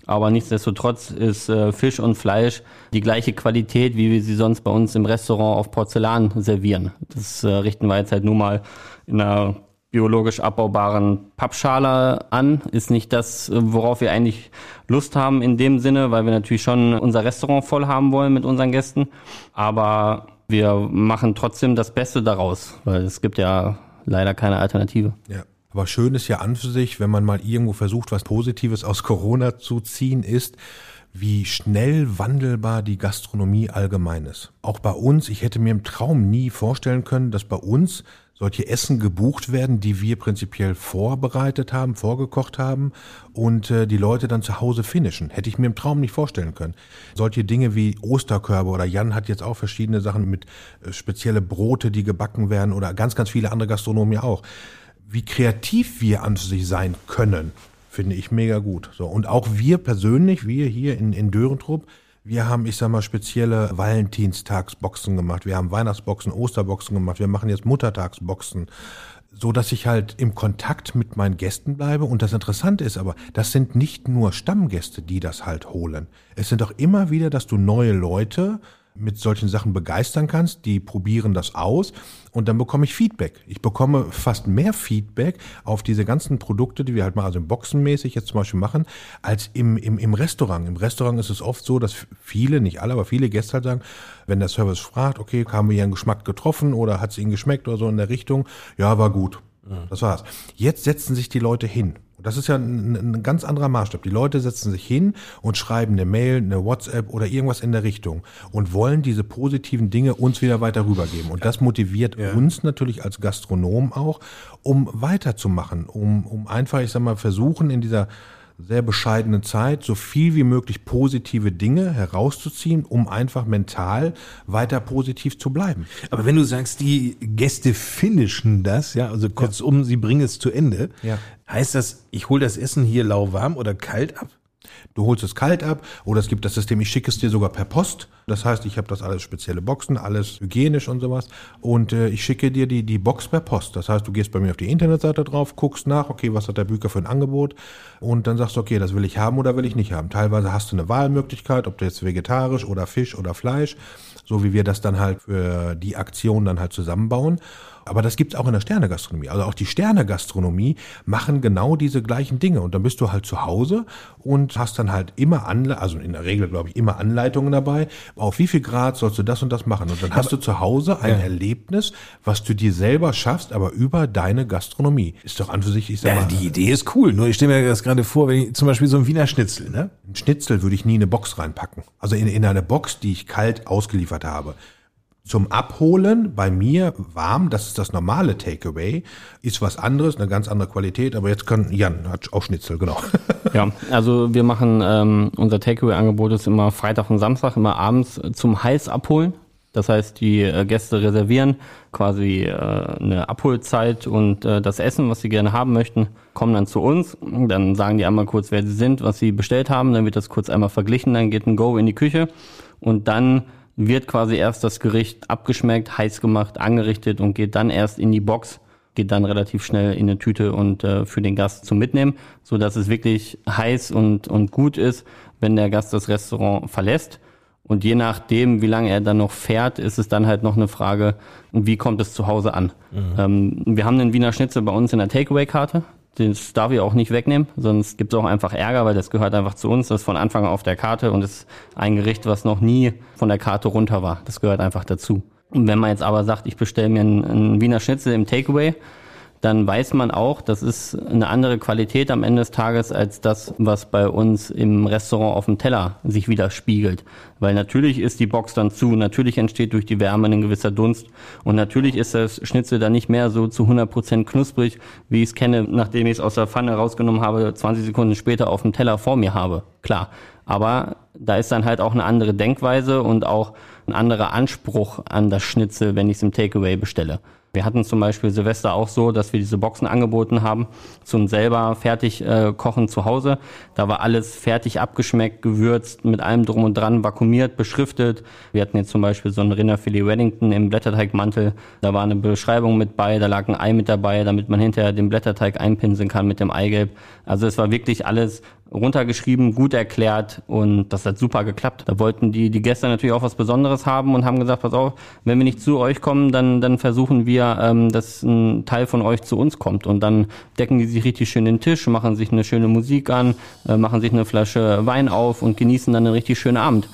Aber 0.10 0.32
nichtsdestotrotz 0.32 1.12
ist 1.12 1.50
äh, 1.50 1.72
Fisch 1.72 2.00
und 2.00 2.16
Fleisch 2.16 2.64
die 2.94 3.00
gleiche 3.00 3.32
Qualität, 3.32 3.96
wie 3.96 4.10
wir 4.10 4.24
sie 4.24 4.34
sonst 4.34 4.62
bei 4.62 4.72
uns 4.72 4.96
im 4.96 5.06
Restaurant 5.06 5.60
auf 5.60 5.70
Porzellan 5.70 6.32
servieren. 6.42 6.94
Das 7.14 7.44
äh, 7.44 7.50
richten 7.50 7.86
wir 7.86 7.98
jetzt 7.98 8.12
halt 8.12 8.24
nur 8.24 8.34
mal 8.34 8.64
in 9.06 9.22
einer 9.22 9.58
biologisch 9.92 10.40
abbaubaren 10.40 11.32
Pappschale 11.38 12.32
an. 12.32 12.62
Ist 12.72 12.90
nicht 12.90 13.14
das, 13.14 13.52
worauf 13.54 14.02
wir 14.02 14.12
eigentlich 14.12 14.50
Lust 14.88 15.16
haben 15.16 15.44
in 15.44 15.58
dem 15.58 15.78
Sinne, 15.78 16.10
weil 16.10 16.26
wir 16.26 16.32
natürlich 16.32 16.64
schon 16.64 16.96
unser 16.98 17.24
Restaurant 17.24 17.64
voll 17.64 17.86
haben 17.86 18.12
wollen 18.12 18.34
mit 18.34 18.46
unseren 18.46 18.72
Gästen. 18.72 19.10
Aber 19.54 20.26
wir 20.48 20.74
machen 20.90 21.36
trotzdem 21.36 21.76
das 21.76 21.94
Beste 21.94 22.24
daraus, 22.24 22.80
weil 22.84 23.04
es 23.04 23.22
gibt 23.22 23.38
ja 23.38 23.78
leider 24.06 24.34
keine 24.34 24.58
Alternative. 24.58 25.14
Ja. 25.28 25.44
Aber 25.72 25.86
schön 25.86 26.16
ist 26.16 26.28
ja 26.28 26.38
an 26.38 26.56
für 26.56 26.70
sich, 26.70 27.00
wenn 27.00 27.12
man 27.12 27.24
mal 27.24 27.42
irgendwo 27.42 27.74
versucht, 27.74 28.12
was 28.12 28.24
Positives 28.24 28.84
aus 28.84 29.04
Corona 29.04 29.60
zu 29.60 29.80
ziehen, 29.80 30.24
ist, 30.24 30.58
wie 31.14 31.46
schnell 31.46 32.18
wandelbar 32.18 32.82
die 32.82 32.98
Gastronomie 32.98 33.70
allgemein 33.70 34.26
ist. 34.26 34.52
Auch 34.62 34.80
bei 34.80 34.92
uns, 34.92 35.30
ich 35.30 35.44
hätte 35.44 35.60
mir 35.60 35.72
im 35.72 35.84
Traum 35.84 36.30
nie 36.30 36.50
vorstellen 36.50 37.04
können, 37.04 37.30
dass 37.30 37.44
bei 37.44 37.56
uns 37.56 38.04
solche 38.34 38.68
Essen 38.68 39.00
gebucht 39.00 39.52
werden, 39.52 39.80
die 39.80 40.02
wir 40.02 40.16
prinzipiell 40.16 40.74
vorbereitet 40.74 41.74
haben, 41.74 41.96
vorgekocht 41.96 42.58
haben 42.58 42.94
und 43.34 43.70
äh, 43.70 43.86
die 43.86 43.98
Leute 43.98 44.30
dann 44.30 44.42
zu 44.42 44.62
Hause 44.62 44.84
finishen. 44.84 45.30
Hätte 45.30 45.50
ich 45.50 45.58
mir 45.58 45.68
im 45.68 45.76
Traum 45.76 46.00
nicht 46.00 46.14
vorstellen 46.14 46.56
können. 46.56 46.74
Solche 47.16 47.44
Dinge 47.44 47.76
wie 47.76 47.98
Osterkörbe 48.02 48.70
oder 48.70 48.86
Jan 48.86 49.14
hat 49.14 49.28
jetzt 49.28 49.44
auch 49.44 49.56
verschiedene 49.56 50.00
Sachen 50.00 50.30
mit 50.30 50.46
äh, 50.84 50.94
spezielle 50.94 51.42
Brote, 51.42 51.92
die 51.92 52.04
gebacken 52.04 52.50
werden 52.50 52.74
oder 52.74 52.94
ganz, 52.94 53.14
ganz 53.14 53.30
viele 53.30 53.52
andere 53.52 53.68
Gastronomen 53.68 54.14
ja 54.14 54.24
auch. 54.24 54.42
Wie 55.08 55.24
kreativ 55.24 56.02
wir 56.02 56.24
an 56.24 56.36
sich 56.36 56.68
sein 56.68 56.96
können, 57.08 57.52
finde 57.90 58.16
ich 58.16 58.32
mega 58.32 58.60
gut. 58.60 58.90
So 58.98 59.08
und 59.08 59.28
auch 59.28 59.48
wir 59.54 59.78
persönlich, 59.78 60.46
wir 60.46 60.68
hier 60.68 60.98
in, 60.98 61.14
in 61.14 61.32
Dörentrupp, 61.32 61.88
wir 62.24 62.48
haben, 62.48 62.66
ich 62.66 62.78
sag 62.78 62.90
mal, 62.90 63.02
spezielle 63.02 63.72
Valentinstagsboxen 63.74 65.16
gemacht. 65.16 65.46
Wir 65.46 65.56
haben 65.56 65.72
Weihnachtsboxen, 65.72 66.32
Osterboxen 66.32 66.94
gemacht. 66.94 67.20
Wir 67.20 67.28
machen 67.28 67.50
jetzt 67.50 67.66
Muttertagsboxen. 67.66 68.68
So 69.34 69.52
dass 69.52 69.72
ich 69.72 69.88
halt 69.88 70.16
im 70.20 70.36
Kontakt 70.36 70.96
mit 70.96 71.18
meinen 71.18 71.38
Gästen 71.38 71.78
bleibe. 71.78 72.04
Und 72.06 72.22
das 72.22 72.34
Interessante 72.34 72.84
ist 72.84 72.98
aber, 72.98 73.16
das 73.34 73.52
sind 73.52 73.76
nicht 73.76 74.08
nur 74.08 74.34
Stammgäste, 74.34 75.02
die 75.02 75.20
das 75.20 75.46
halt 75.46 75.70
holen. 75.70 76.08
Es 76.36 76.50
sind 76.50 76.62
auch 76.62 76.72
immer 76.78 77.10
wieder, 77.10 77.30
dass 77.30 77.48
du 77.48 77.58
neue 77.58 77.94
Leute 77.94 78.60
mit 79.00 79.18
solchen 79.18 79.50
Sachen 79.50 79.74
begeistern 79.74 80.28
kannst. 80.28 80.66
Die 80.66 80.80
probieren 80.80 81.34
das 81.34 81.56
aus 81.56 81.94
und 82.32 82.48
dann 82.48 82.58
bekomme 82.58 82.86
ich 82.86 82.94
Feedback. 82.94 83.40
Ich 83.48 83.62
bekomme 83.62 84.06
fast 84.12 84.48
mehr 84.48 84.74
Feedback 84.74 85.40
auf 85.64 85.84
diese 85.84 86.06
ganzen 86.06 86.40
Produkte, 86.40 86.84
die 86.84 86.96
wir 86.96 87.04
halt 87.04 87.16
mal 87.16 87.26
also 87.26 87.42
boxenmäßig 87.42 88.16
jetzt 88.16 88.28
zum 88.28 88.40
Beispiel 88.40 88.60
machen, 88.60 88.86
als 89.22 89.50
im, 89.54 89.78
im, 89.78 89.98
im 89.98 90.14
Restaurant. 90.14 90.68
Im 90.68 90.78
Restaurant 90.78 91.20
ist 91.20 91.30
es 91.30 91.42
oft 91.42 91.66
so, 91.66 91.80
dass 91.80 92.08
viele, 92.22 92.62
nicht 92.62 92.82
alle, 92.82 92.94
aber 92.94 93.06
viele 93.06 93.30
Gäste 93.30 93.54
halt 93.54 93.64
sagen, 93.64 93.82
wenn 94.28 94.40
der 94.40 94.50
Service 94.50 94.80
fragt, 94.80 95.20
okay, 95.20 95.46
haben 95.52 95.70
wir 95.70 95.76
hier 95.76 95.84
einen 95.84 95.94
Geschmack 95.94 96.26
getroffen 96.26 96.74
oder 96.74 97.00
hat 97.00 97.12
es 97.12 97.18
ihnen 97.18 97.32
geschmeckt 97.32 97.68
oder 97.68 97.78
so 97.78 97.90
in 97.90 97.98
der 97.98 98.10
Richtung, 98.10 98.48
ja, 98.78 98.98
war 98.98 99.10
gut. 99.10 99.42
Das 99.90 100.02
war's. 100.02 100.24
Jetzt 100.56 100.84
setzen 100.84 101.16
sich 101.16 101.30
die 101.30 101.40
Leute 101.40 101.68
hin 101.68 101.96
das 102.24 102.38
ist 102.38 102.48
ja 102.48 102.56
ein, 102.56 102.96
ein, 102.96 103.24
ganz 103.24 103.44
anderer 103.44 103.70
Maßstab. 103.70 104.04
Die 104.04 104.10
Leute 104.10 104.40
setzen 104.40 104.72
sich 104.72 104.86
hin 104.86 105.14
und 105.42 105.58
schreiben 105.58 105.94
eine 105.94 106.06
Mail, 106.06 106.38
eine 106.38 106.64
WhatsApp 106.64 107.10
oder 107.10 107.28
irgendwas 107.28 107.62
in 107.62 107.72
der 107.72 107.84
Richtung 107.84 108.24
und 108.52 108.74
wollen 108.74 109.02
diese 109.02 109.24
positiven 109.24 109.90
Dinge 109.90 110.16
uns 110.16 110.42
wieder 110.42 110.62
weiter 110.62 110.86
rübergeben. 110.86 111.32
Und 111.32 111.46
das 111.46 111.62
motiviert 111.62 112.18
ja. 112.18 112.34
uns 112.34 112.64
natürlich 112.64 113.04
als 113.04 113.20
Gastronom 113.20 113.94
auch, 113.94 114.20
um 114.64 114.90
weiterzumachen, 114.94 115.86
um, 115.86 116.26
um 116.26 116.48
einfach, 116.48 116.82
ich 116.82 116.92
sag 116.92 117.02
mal, 117.02 117.16
versuchen 117.16 117.70
in 117.70 117.82
dieser 117.82 118.08
sehr 118.68 118.82
bescheidenen 118.82 119.42
Zeit 119.44 119.84
so 119.84 119.96
viel 119.96 120.36
wie 120.36 120.44
möglich 120.44 120.84
positive 120.84 121.52
Dinge 121.52 121.94
herauszuziehen, 121.94 122.86
um 122.86 123.08
einfach 123.08 123.46
mental 123.46 124.14
weiter 124.48 124.80
positiv 124.80 125.40
zu 125.40 125.52
bleiben. 125.52 125.86
Aber 126.10 126.26
wenn 126.26 126.36
du 126.36 126.44
sagst, 126.44 126.82
die 126.82 127.16
Gäste 127.22 127.74
finishen 127.74 128.64
das, 128.64 128.94
ja, 128.94 129.10
also 129.10 129.30
kurzum, 129.30 129.80
ja. 129.80 129.84
sie 129.86 129.98
bringen 129.98 130.22
es 130.22 130.40
zu 130.40 130.52
Ende, 130.52 130.90
ja. 131.04 131.18
heißt 131.50 131.76
das, 131.76 132.06
ich 132.12 132.30
hole 132.30 132.42
das 132.42 132.58
Essen 132.58 132.84
hier 132.84 133.04
lauwarm 133.04 133.56
oder 133.56 133.74
kalt 133.74 134.18
ab? 134.18 134.30
Du 134.94 135.06
holst 135.06 135.24
es 135.24 135.36
kalt 135.36 135.64
ab 135.64 135.82
oder 136.06 136.20
es 136.20 136.28
gibt 136.28 136.46
das 136.46 136.54
System, 136.54 136.82
ich 136.82 136.90
schicke 136.90 137.10
es 137.10 137.18
dir 137.18 137.30
sogar 137.30 137.50
per 137.50 137.66
Post. 137.66 138.08
Das 138.28 138.46
heißt, 138.46 138.66
ich 138.66 138.78
habe 138.78 138.88
das 138.88 139.02
alles 139.02 139.22
spezielle 139.22 139.62
Boxen, 139.62 139.98
alles 139.98 140.40
hygienisch 140.40 140.88
und 140.88 141.00
sowas. 141.00 141.28
Und 141.62 141.94
äh, 141.94 142.10
ich 142.10 142.24
schicke 142.24 142.52
dir 142.52 142.68
die, 142.68 142.84
die 142.84 143.00
Box 143.00 143.28
per 143.28 143.40
Post. 143.40 143.76
Das 143.76 143.90
heißt, 143.90 144.08
du 144.08 144.12
gehst 144.12 144.32
bei 144.32 144.40
mir 144.40 144.52
auf 144.52 144.58
die 144.58 144.70
Internetseite 144.70 145.24
drauf, 145.24 145.56
guckst 145.56 145.88
nach, 145.88 146.10
okay, 146.10 146.34
was 146.34 146.48
hat 146.48 146.58
der 146.58 146.66
Büker 146.66 146.90
für 146.90 147.00
ein 147.00 147.08
Angebot 147.08 147.56
und 148.00 148.28
dann 148.28 148.38
sagst 148.38 148.56
du, 148.56 148.60
okay, 148.60 148.80
das 148.80 148.94
will 148.94 149.06
ich 149.06 149.18
haben 149.18 149.38
oder 149.38 149.56
will 149.56 149.66
ich 149.66 149.76
nicht 149.76 149.94
haben. 149.94 150.10
Teilweise 150.10 150.54
hast 150.54 150.72
du 150.72 150.76
eine 150.76 150.90
Wahlmöglichkeit, 150.90 151.68
ob 151.68 151.78
du 151.78 151.86
jetzt 151.86 152.04
vegetarisch 152.04 152.66
oder 152.66 152.88
Fisch 152.88 153.18
oder 153.18 153.34
Fleisch, 153.34 153.76
so 154.26 154.44
wie 154.44 154.54
wir 154.54 154.64
das 154.64 154.82
dann 154.82 155.00
halt 155.00 155.24
für 155.24 155.76
die 155.76 155.96
Aktion 155.96 156.46
dann 156.46 156.60
halt 156.60 156.74
zusammenbauen. 156.74 157.40
Aber 157.90 158.02
das 158.02 158.16
gibt's 158.16 158.36
auch 158.36 158.46
in 158.46 158.54
der 158.54 158.62
Sternegastronomie. 158.62 159.30
Also 159.30 159.44
auch 159.44 159.54
die 159.54 159.66
Sternegastronomie 159.66 160.76
machen 161.06 161.42
genau 161.42 161.76
diese 161.76 162.02
gleichen 162.02 162.40
Dinge. 162.40 162.62
Und 162.62 162.76
dann 162.76 162.84
bist 162.84 163.02
du 163.02 163.12
halt 163.12 163.26
zu 163.26 163.46
Hause 163.46 163.86
und 164.20 164.58
hast 164.58 164.78
dann 164.80 164.92
halt 164.92 165.14
immer 165.16 165.48
Anle 165.48 165.80
also 165.80 165.98
in 165.98 166.14
der 166.14 166.26
Regel 166.26 166.48
glaube 166.48 166.70
ich 166.70 166.76
immer 166.76 166.98
Anleitungen 166.98 167.52
dabei. 167.52 167.88
Auf 168.16 168.40
wie 168.40 168.48
viel 168.48 168.62
Grad 168.62 168.98
sollst 168.98 169.18
du 169.18 169.24
das 169.24 169.42
und 169.44 169.52
das 169.52 169.66
machen? 169.66 169.90
Und 169.90 170.02
dann 170.02 170.12
hast 170.12 170.28
aber, 170.28 170.38
du 170.38 170.42
zu 170.44 170.60
Hause 170.60 171.02
ein 171.02 171.12
ja. 171.12 171.18
Erlebnis, 171.18 171.94
was 172.24 172.44
du 172.44 172.54
dir 172.54 172.74
selber 172.74 173.14
schaffst, 173.14 173.54
aber 173.54 173.72
über 173.72 174.08
deine 174.08 174.46
Gastronomie. 174.46 175.16
Ist 175.24 175.40
doch 175.40 175.50
an 175.50 175.64
für 175.64 175.72
sich, 175.72 175.90
ich 175.90 176.02
sag 176.02 176.10
ja, 176.10 176.22
mal. 176.22 176.28
Die 176.28 176.46
Idee 176.46 176.72
ist 176.72 176.96
cool. 176.96 177.14
Nur 177.14 177.28
ich 177.28 177.36
stelle 177.36 177.62
mir 177.62 177.68
das 177.68 177.84
gerade 177.84 178.04
vor, 178.04 178.28
wenn 178.28 178.38
ich 178.38 178.54
zum 178.54 178.68
Beispiel 178.68 178.88
so 178.88 178.98
ein 178.98 179.08
Wiener 179.08 179.28
Schnitzel, 179.28 179.70
ne? 179.70 179.90
Ein 180.08 180.16
Schnitzel 180.16 180.62
würde 180.62 180.76
ich 180.76 180.86
nie 180.86 180.96
in 180.96 181.02
eine 181.02 181.08
Box 181.08 181.38
reinpacken. 181.38 181.84
Also 182.00 182.16
in, 182.16 182.28
in 182.28 182.46
eine 182.46 182.62
Box, 182.62 183.00
die 183.00 183.12
ich 183.12 183.28
kalt 183.28 183.68
ausgeliefert 183.68 184.26
habe 184.26 184.56
zum 185.30 185.52
Abholen 185.52 186.34
bei 186.36 186.50
mir 186.50 186.94
warm, 187.14 187.52
das 187.52 187.68
ist 187.68 187.78
das 187.78 187.94
normale 187.94 188.38
Takeaway, 188.38 189.04
ist 189.44 189.62
was 189.62 189.78
anderes, 189.78 190.18
eine 190.18 190.28
ganz 190.28 190.48
andere 190.48 190.68
Qualität, 190.68 191.16
aber 191.16 191.30
jetzt 191.30 191.46
kann 191.46 191.72
Jan 191.72 192.10
hat 192.10 192.34
auch 192.34 192.44
Schnitzel, 192.44 192.78
genau. 192.78 192.98
Ja, 193.54 193.72
also 193.90 194.34
wir 194.34 194.44
machen 194.44 194.82
ähm, 194.84 195.32
unser 195.36 195.60
Takeaway-Angebot 195.60 196.32
ist 196.34 196.46
immer 196.46 196.72
Freitag 196.72 197.10
und 197.10 197.18
Samstag, 197.18 197.58
immer 197.58 197.78
abends 197.78 198.22
zum 198.34 198.64
Heiß 198.64 198.90
abholen. 198.90 199.34
Das 199.72 199.88
heißt, 199.90 200.20
die 200.20 200.42
äh, 200.42 200.66
Gäste 200.66 201.02
reservieren 201.02 201.56
quasi 201.92 202.44
äh, 202.44 202.52
eine 202.52 203.30
Abholzeit 203.30 204.08
und 204.08 204.46
äh, 204.46 204.62
das 204.62 204.80
Essen, 204.80 205.10
was 205.10 205.22
sie 205.22 205.30
gerne 205.30 205.52
haben 205.52 205.74
möchten, 205.74 206.08
kommen 206.34 206.54
dann 206.54 206.68
zu 206.68 206.82
uns. 206.82 207.18
Dann 207.22 207.76
sagen 207.76 207.98
die 207.98 208.06
einmal 208.06 208.26
kurz, 208.26 208.52
wer 208.52 208.64
sie 208.64 208.74
sind, 208.74 209.02
was 209.02 209.20
sie 209.20 209.32
bestellt 209.32 209.70
haben. 209.70 209.94
Dann 209.94 210.06
wird 210.06 210.16
das 210.16 210.30
kurz 210.30 210.50
einmal 210.50 210.70
verglichen. 210.70 211.14
Dann 211.14 211.32
geht 211.32 211.48
ein 211.48 211.56
Go 211.56 211.78
in 211.78 211.86
die 211.86 211.94
Küche 211.94 212.30
und 212.80 213.08
dann 213.08 213.44
wird 213.80 214.08
quasi 214.08 214.36
erst 214.36 214.66
das 214.66 214.82
Gericht 214.82 215.30
abgeschmeckt, 215.30 215.98
heiß 215.98 216.20
gemacht, 216.20 216.60
angerichtet 216.60 217.22
und 217.22 217.34
geht 217.34 217.56
dann 217.56 217.70
erst 217.70 217.98
in 217.98 218.12
die 218.12 218.20
Box, 218.20 218.60
geht 218.94 219.10
dann 219.10 219.24
relativ 219.24 219.64
schnell 219.64 219.94
in 219.94 220.10
eine 220.10 220.20
Tüte 220.20 220.52
und 220.52 220.84
äh, 220.84 221.06
für 221.06 221.22
den 221.22 221.38
Gast 221.38 221.66
zum 221.66 221.78
Mitnehmen, 221.78 222.16
so 222.44 222.58
dass 222.58 222.76
es 222.76 222.90
wirklich 222.90 223.40
heiß 223.50 223.92
und, 223.92 224.28
und 224.28 224.52
gut 224.52 224.78
ist, 224.78 225.08
wenn 225.40 225.56
der 225.56 225.70
Gast 225.70 225.94
das 225.94 226.10
Restaurant 226.10 226.70
verlässt. 226.70 227.22
Und 227.64 227.86
je 227.86 227.96
nachdem, 227.96 228.62
wie 228.62 228.68
lange 228.68 228.90
er 228.90 229.00
dann 229.00 229.18
noch 229.18 229.32
fährt, 229.32 229.80
ist 229.80 229.98
es 229.98 230.10
dann 230.10 230.28
halt 230.28 230.44
noch 230.44 230.58
eine 230.58 230.68
Frage, 230.68 231.16
wie 231.54 231.78
kommt 231.78 232.02
es 232.02 232.14
zu 232.14 232.28
Hause 232.28 232.54
an. 232.54 232.74
Mhm. 232.92 233.14
Ähm, 233.18 233.64
wir 233.66 233.86
haben 233.86 233.98
den 233.98 234.12
Wiener 234.12 234.34
Schnitzel 234.34 234.64
bei 234.64 234.74
uns 234.74 234.92
in 234.92 235.00
der 235.00 235.08
Takeaway-Karte. 235.08 235.84
Das 236.16 236.54
darf 236.54 236.72
ich 236.72 236.80
auch 236.80 236.94
nicht 236.94 237.12
wegnehmen, 237.12 237.48
sonst 237.56 237.98
gibt 237.98 238.14
es 238.14 238.20
auch 238.20 238.26
einfach 238.26 238.54
Ärger, 238.54 238.84
weil 238.84 238.96
das 238.96 239.10
gehört 239.10 239.34
einfach 239.34 239.54
zu 239.54 239.70
uns. 239.70 239.88
Das 239.88 240.02
ist 240.02 240.06
von 240.06 240.18
Anfang 240.18 240.44
an 240.44 240.50
auf 240.50 240.64
der 240.64 240.76
Karte 240.76 241.12
und 241.12 241.22
ist 241.22 241.48
ein 241.76 241.96
Gericht, 241.96 242.26
was 242.26 242.44
noch 242.44 242.60
nie 242.60 242.94
von 243.16 243.30
der 243.30 243.38
Karte 243.38 243.70
runter 243.70 244.04
war. 244.04 244.22
Das 244.26 244.42
gehört 244.42 244.60
einfach 244.60 244.84
dazu. 244.84 245.24
Und 245.52 245.68
wenn 245.68 245.80
man 245.80 245.92
jetzt 245.92 246.04
aber 246.04 246.24
sagt, 246.24 246.46
ich 246.46 246.58
bestelle 246.58 246.90
mir 246.90 247.02
einen, 247.02 247.26
einen 247.26 247.62
Wiener 247.62 247.80
Schnitzel 247.80 248.14
im 248.14 248.26
Takeaway, 248.26 248.76
dann 249.42 249.66
weiß 249.66 249.94
man 249.94 250.12
auch, 250.12 250.42
das 250.42 250.62
ist 250.62 250.96
eine 250.96 251.28
andere 251.28 251.58
Qualität 251.60 252.12
am 252.12 252.24
Ende 252.24 252.42
des 252.42 252.52
Tages 252.52 252.92
als 252.92 253.22
das, 253.22 253.54
was 253.58 253.90
bei 253.90 254.08
uns 254.10 254.50
im 254.50 254.86
Restaurant 254.86 255.38
auf 255.38 255.46
dem 255.46 255.58
Teller 255.58 255.96
sich 256.04 256.28
widerspiegelt. 256.28 257.06
Weil 257.40 257.54
natürlich 257.54 258.00
ist 258.00 258.20
die 258.20 258.28
Box 258.28 258.54
dann 258.54 258.70
zu, 258.70 258.96
natürlich 258.96 259.38
entsteht 259.38 259.72
durch 259.72 259.86
die 259.86 260.02
Wärme 260.02 260.28
ein 260.28 260.42
gewisser 260.42 260.72
Dunst 260.72 261.08
und 261.46 261.56
natürlich 261.56 261.96
ist 261.96 262.14
das 262.14 262.42
Schnitzel 262.44 262.80
dann 262.80 262.92
nicht 262.92 263.08
mehr 263.08 263.30
so 263.30 263.48
zu 263.48 263.64
100 263.64 263.90
Prozent 263.90 264.28
knusprig, 264.28 264.78
wie 265.08 265.24
ich 265.24 265.30
es 265.30 265.36
kenne, 265.36 265.64
nachdem 265.64 266.08
ich 266.08 266.14
es 266.14 266.20
aus 266.20 266.36
der 266.36 266.48
Pfanne 266.48 266.76
rausgenommen 266.76 267.22
habe, 267.22 267.54
20 267.54 267.86
Sekunden 267.86 268.16
später 268.16 268.50
auf 268.50 268.64
dem 268.64 268.74
Teller 268.74 268.98
vor 268.98 269.16
mir 269.16 269.34
habe. 269.34 269.64
Klar. 269.82 270.10
Aber 270.46 270.98
da 271.14 271.38
ist 271.38 271.52
dann 271.52 271.64
halt 271.64 271.80
auch 271.80 271.94
eine 271.94 272.04
andere 272.04 272.34
Denkweise 272.34 273.04
und 273.04 273.26
auch 273.26 273.54
ein 273.88 273.94
anderer 273.94 274.34
Anspruch 274.34 275.04
an 275.08 275.30
das 275.30 275.44
Schnitzel, 275.44 275.96
wenn 275.96 276.10
ich 276.10 276.18
es 276.18 276.24
im 276.24 276.32
Takeaway 276.32 276.76
bestelle. 276.76 277.20
Wir 277.52 277.66
hatten 277.66 277.84
zum 277.84 278.00
Beispiel 278.00 278.30
Silvester 278.30 278.74
auch 278.74 278.88
so, 278.88 279.12
dass 279.12 279.34
wir 279.34 279.40
diese 279.40 279.58
Boxen 279.58 279.88
angeboten 279.88 280.44
haben 280.44 280.68
zum 281.04 281.28
selber 281.28 281.76
fertig 281.76 282.24
äh, 282.24 282.54
kochen 282.56 282.88
zu 282.88 283.06
Hause. 283.06 283.40
Da 283.74 283.88
war 283.88 284.02
alles 284.02 284.36
fertig 284.36 284.80
abgeschmeckt, 284.80 285.42
gewürzt, 285.42 286.06
mit 286.06 286.22
allem 286.22 286.46
drum 286.46 286.64
und 286.64 286.76
dran, 286.76 287.04
vakuumiert, 287.04 287.58
beschriftet. 287.58 288.24
Wir 288.52 288.62
hatten 288.62 288.78
jetzt 288.78 288.92
zum 288.92 289.02
Beispiel 289.02 289.32
so 289.32 289.42
ein 289.42 289.52
Rinderfilet 289.52 290.06
Wellington 290.06 290.52
im 290.52 290.70
Blätterteigmantel. 290.70 291.54
Da 291.82 291.92
war 291.92 292.04
eine 292.04 292.16
Beschreibung 292.16 292.78
mit 292.78 292.96
bei, 292.96 293.18
da 293.18 293.26
lag 293.26 293.48
ein 293.48 293.60
Ei 293.60 293.74
mit 293.74 293.90
dabei, 293.90 294.24
damit 294.24 294.48
man 294.50 294.60
hinterher 294.60 294.94
den 294.94 295.10
Blätterteig 295.10 295.60
einpinseln 295.60 296.08
kann 296.08 296.28
mit 296.28 296.40
dem 296.40 296.52
Eigelb. 296.52 296.92
Also 297.26 297.48
es 297.48 297.58
war 297.58 297.72
wirklich 297.72 298.06
alles 298.06 298.44
runtergeschrieben, 298.72 299.56
gut 299.56 299.74
erklärt 299.74 300.42
und 300.48 300.90
das 300.90 301.06
hat 301.06 301.18
super 301.18 301.44
geklappt. 301.44 301.84
Da 301.88 301.98
wollten 302.00 302.32
die, 302.32 302.50
die 302.50 302.62
Gäste 302.62 302.88
natürlich 302.88 303.14
auch 303.14 303.22
was 303.22 303.36
Besonderes 303.36 303.86
haben 303.86 304.14
und 304.14 304.26
haben 304.26 304.40
gesagt, 304.40 304.62
pass 304.62 304.74
auf, 304.74 304.94
wenn 305.26 305.38
wir 305.40 305.44
nicht 305.44 305.62
zu 305.62 305.80
euch 305.80 306.02
kommen, 306.02 306.32
dann, 306.32 306.62
dann 306.62 306.78
versuchen 306.78 307.26
wir, 307.26 307.58
ähm, 307.62 307.92
dass 307.92 308.22
ein 308.24 308.66
Teil 308.66 308.86
von 308.86 309.02
euch 309.02 309.22
zu 309.22 309.38
uns 309.38 309.58
kommt. 309.58 309.88
Und 309.88 310.02
dann 310.02 310.28
decken 310.58 310.78
die 310.78 310.86
sich 310.86 311.04
richtig 311.04 311.30
schön 311.30 311.46
den 311.46 311.60
Tisch, 311.60 311.88
machen 311.88 312.16
sich 312.16 312.32
eine 312.32 312.44
schöne 312.44 312.68
Musik 312.68 313.10
an, 313.10 313.36
äh, 313.68 313.78
machen 313.78 314.02
sich 314.02 314.14
eine 314.14 314.26
Flasche 314.26 314.86
Wein 314.86 315.10
auf 315.10 315.42
und 315.42 315.58
genießen 315.58 315.92
dann 315.92 316.06
einen 316.06 316.14
richtig 316.14 316.38
schönen 316.40 316.58
Abend. 316.58 316.88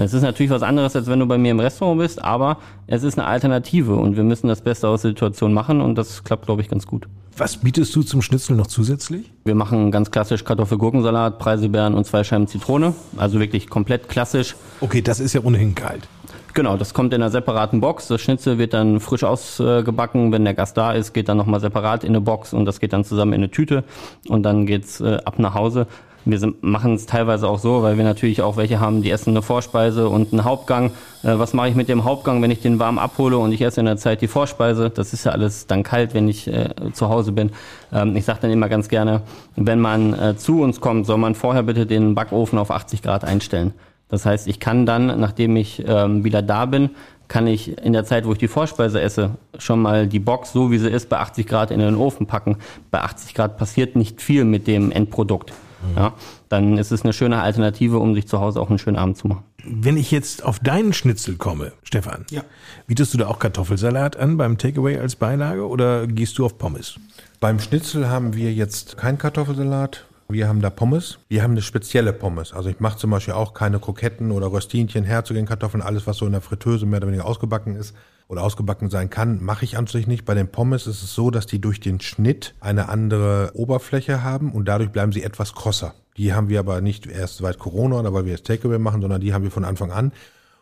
Es 0.00 0.14
ist 0.14 0.22
natürlich 0.22 0.50
was 0.50 0.62
anderes, 0.62 0.94
als 0.94 1.08
wenn 1.08 1.18
du 1.18 1.26
bei 1.26 1.38
mir 1.38 1.50
im 1.50 1.58
Restaurant 1.58 2.00
bist, 2.00 2.22
aber 2.22 2.58
es 2.86 3.02
ist 3.02 3.18
eine 3.18 3.26
Alternative 3.26 3.96
und 3.96 4.16
wir 4.16 4.22
müssen 4.22 4.46
das 4.46 4.60
Beste 4.60 4.86
aus 4.86 5.02
der 5.02 5.10
Situation 5.10 5.52
machen 5.52 5.80
und 5.80 5.96
das 5.96 6.22
klappt, 6.22 6.46
glaube 6.46 6.62
ich, 6.62 6.68
ganz 6.68 6.86
gut. 6.86 7.08
Was 7.36 7.56
bietest 7.56 7.94
du 7.96 8.02
zum 8.02 8.22
Schnitzel 8.22 8.56
noch 8.56 8.68
zusätzlich? 8.68 9.32
Wir 9.44 9.56
machen 9.56 9.90
ganz 9.90 10.10
klassisch 10.10 10.44
Kartoffelgurkensalat, 10.44 11.38
Preiselbeeren 11.38 11.94
und 11.94 12.04
zwei 12.04 12.22
Scheiben 12.22 12.46
Zitrone. 12.46 12.94
Also 13.16 13.40
wirklich 13.40 13.68
komplett 13.68 14.08
klassisch. 14.08 14.54
Okay, 14.80 15.02
das 15.02 15.20
ist 15.20 15.34
ja 15.34 15.42
ohnehin 15.42 15.74
kalt. 15.74 16.08
Genau, 16.54 16.76
das 16.76 16.94
kommt 16.94 17.12
in 17.14 17.22
einer 17.22 17.30
separaten 17.30 17.80
Box. 17.80 18.08
Das 18.08 18.20
Schnitzel 18.20 18.58
wird 18.58 18.74
dann 18.74 18.98
frisch 18.98 19.22
ausgebacken. 19.22 20.32
Wenn 20.32 20.44
der 20.44 20.54
Gast 20.54 20.76
da 20.76 20.92
ist, 20.92 21.12
geht 21.12 21.28
dann 21.28 21.36
nochmal 21.36 21.60
separat 21.60 22.02
in 22.02 22.10
eine 22.10 22.20
Box 22.20 22.52
und 22.52 22.64
das 22.64 22.80
geht 22.80 22.92
dann 22.92 23.04
zusammen 23.04 23.32
in 23.32 23.40
eine 23.42 23.50
Tüte 23.50 23.84
und 24.28 24.42
dann 24.42 24.66
geht's 24.66 25.00
äh, 25.00 25.18
ab 25.24 25.38
nach 25.38 25.54
Hause. 25.54 25.86
Wir 26.30 26.52
machen 26.60 26.94
es 26.94 27.06
teilweise 27.06 27.48
auch 27.48 27.58
so, 27.58 27.82
weil 27.82 27.96
wir 27.96 28.04
natürlich 28.04 28.42
auch 28.42 28.58
welche 28.58 28.80
haben, 28.80 29.00
die 29.00 29.10
essen 29.10 29.30
eine 29.30 29.40
Vorspeise 29.40 30.10
und 30.10 30.30
einen 30.32 30.44
Hauptgang. 30.44 30.90
Äh, 31.22 31.38
was 31.38 31.54
mache 31.54 31.68
ich 31.68 31.74
mit 31.74 31.88
dem 31.88 32.04
Hauptgang, 32.04 32.42
wenn 32.42 32.50
ich 32.50 32.60
den 32.60 32.78
warm 32.78 32.98
abhole 32.98 33.38
und 33.38 33.52
ich 33.52 33.62
esse 33.62 33.80
in 33.80 33.86
der 33.86 33.96
Zeit 33.96 34.20
die 34.20 34.28
Vorspeise? 34.28 34.90
Das 34.90 35.14
ist 35.14 35.24
ja 35.24 35.32
alles 35.32 35.66
dann 35.66 35.82
kalt, 35.82 36.12
wenn 36.12 36.28
ich 36.28 36.46
äh, 36.46 36.68
zu 36.92 37.08
Hause 37.08 37.32
bin. 37.32 37.50
Ähm, 37.92 38.14
ich 38.14 38.26
sage 38.26 38.40
dann 38.42 38.50
immer 38.50 38.68
ganz 38.68 38.90
gerne, 38.90 39.22
wenn 39.56 39.80
man 39.80 40.12
äh, 40.12 40.36
zu 40.36 40.60
uns 40.60 40.80
kommt, 40.80 41.06
soll 41.06 41.16
man 41.16 41.34
vorher 41.34 41.62
bitte 41.62 41.86
den 41.86 42.14
Backofen 42.14 42.58
auf 42.58 42.70
80 42.70 43.00
Grad 43.00 43.24
einstellen. 43.24 43.72
Das 44.10 44.26
heißt, 44.26 44.48
ich 44.48 44.60
kann 44.60 44.84
dann, 44.84 45.18
nachdem 45.18 45.56
ich 45.56 45.82
ähm, 45.86 46.24
wieder 46.24 46.42
da 46.42 46.66
bin, 46.66 46.90
kann 47.28 47.46
ich 47.46 47.78
in 47.78 47.94
der 47.94 48.04
Zeit, 48.04 48.26
wo 48.26 48.32
ich 48.32 48.38
die 48.38 48.48
Vorspeise 48.48 49.00
esse, 49.00 49.30
schon 49.58 49.80
mal 49.80 50.06
die 50.06 50.18
Box, 50.18 50.52
so 50.52 50.70
wie 50.70 50.78
sie 50.78 50.90
ist, 50.90 51.08
bei 51.08 51.18
80 51.18 51.46
Grad 51.46 51.70
in 51.70 51.78
den 51.78 51.94
Ofen 51.94 52.26
packen. 52.26 52.56
Bei 52.90 53.00
80 53.00 53.34
Grad 53.34 53.56
passiert 53.58 53.96
nicht 53.96 54.20
viel 54.20 54.44
mit 54.44 54.66
dem 54.66 54.90
Endprodukt. 54.90 55.52
Mhm. 55.82 55.96
Ja, 55.96 56.12
dann 56.48 56.78
ist 56.78 56.90
es 56.90 57.02
eine 57.02 57.12
schöne 57.12 57.40
Alternative, 57.40 57.98
um 57.98 58.14
sich 58.14 58.26
zu 58.26 58.40
Hause 58.40 58.60
auch 58.60 58.68
einen 58.68 58.78
schönen 58.78 58.96
Abend 58.96 59.16
zu 59.16 59.28
machen. 59.28 59.44
Wenn 59.64 59.96
ich 59.96 60.10
jetzt 60.10 60.44
auf 60.44 60.58
deinen 60.58 60.92
Schnitzel 60.92 61.36
komme, 61.36 61.72
Stefan, 61.82 62.24
ja. 62.30 62.42
bietest 62.86 63.14
du 63.14 63.18
da 63.18 63.26
auch 63.26 63.38
Kartoffelsalat 63.38 64.16
an 64.16 64.36
beim 64.36 64.58
Takeaway 64.58 64.98
als 64.98 65.16
Beilage 65.16 65.66
oder 65.66 66.06
gehst 66.06 66.38
du 66.38 66.46
auf 66.46 66.58
Pommes? 66.58 66.98
Beim 67.40 67.60
Schnitzel 67.60 68.08
haben 68.08 68.34
wir 68.34 68.52
jetzt 68.52 68.96
keinen 68.96 69.18
Kartoffelsalat. 69.18 70.04
Wir 70.30 70.46
haben 70.46 70.60
da 70.60 70.68
Pommes. 70.68 71.18
Wir 71.28 71.42
haben 71.42 71.52
eine 71.52 71.62
spezielle 71.62 72.12
Pommes. 72.12 72.52
Also 72.52 72.68
ich 72.68 72.80
mache 72.80 72.98
zum 72.98 73.10
Beispiel 73.10 73.34
auch 73.34 73.54
keine 73.54 73.78
Kroketten 73.78 74.30
oder 74.30 74.52
Röstinchen, 74.52 75.04
Herzogin-Kartoffeln, 75.04 75.82
alles, 75.82 76.06
was 76.06 76.18
so 76.18 76.26
in 76.26 76.32
der 76.32 76.42
Fritteuse 76.42 76.84
mehr 76.84 76.98
oder 76.98 77.08
weniger 77.08 77.24
ausgebacken 77.24 77.76
ist 77.76 77.94
oder 78.28 78.42
ausgebacken 78.42 78.90
sein 78.90 79.08
kann, 79.10 79.42
mache 79.42 79.64
ich 79.64 79.78
an 79.78 79.86
sich 79.86 80.06
nicht. 80.06 80.24
Bei 80.24 80.34
den 80.34 80.48
Pommes 80.48 80.86
ist 80.86 81.02
es 81.02 81.14
so, 81.14 81.30
dass 81.30 81.46
die 81.46 81.60
durch 81.60 81.80
den 81.80 82.00
Schnitt 82.00 82.54
eine 82.60 82.88
andere 82.88 83.52
Oberfläche 83.54 84.22
haben 84.22 84.52
und 84.52 84.68
dadurch 84.68 84.90
bleiben 84.90 85.12
sie 85.12 85.22
etwas 85.22 85.54
krosser. 85.54 85.94
Die 86.18 86.34
haben 86.34 86.48
wir 86.48 86.58
aber 86.58 86.80
nicht 86.80 87.06
erst 87.06 87.38
seit 87.38 87.58
Corona 87.58 88.00
oder 88.00 88.12
weil 88.12 88.26
wir 88.26 88.32
jetzt 88.32 88.46
Takeaway 88.46 88.78
machen, 88.78 89.00
sondern 89.00 89.20
die 89.20 89.32
haben 89.32 89.44
wir 89.44 89.50
von 89.50 89.64
Anfang 89.64 89.90
an. 89.90 90.12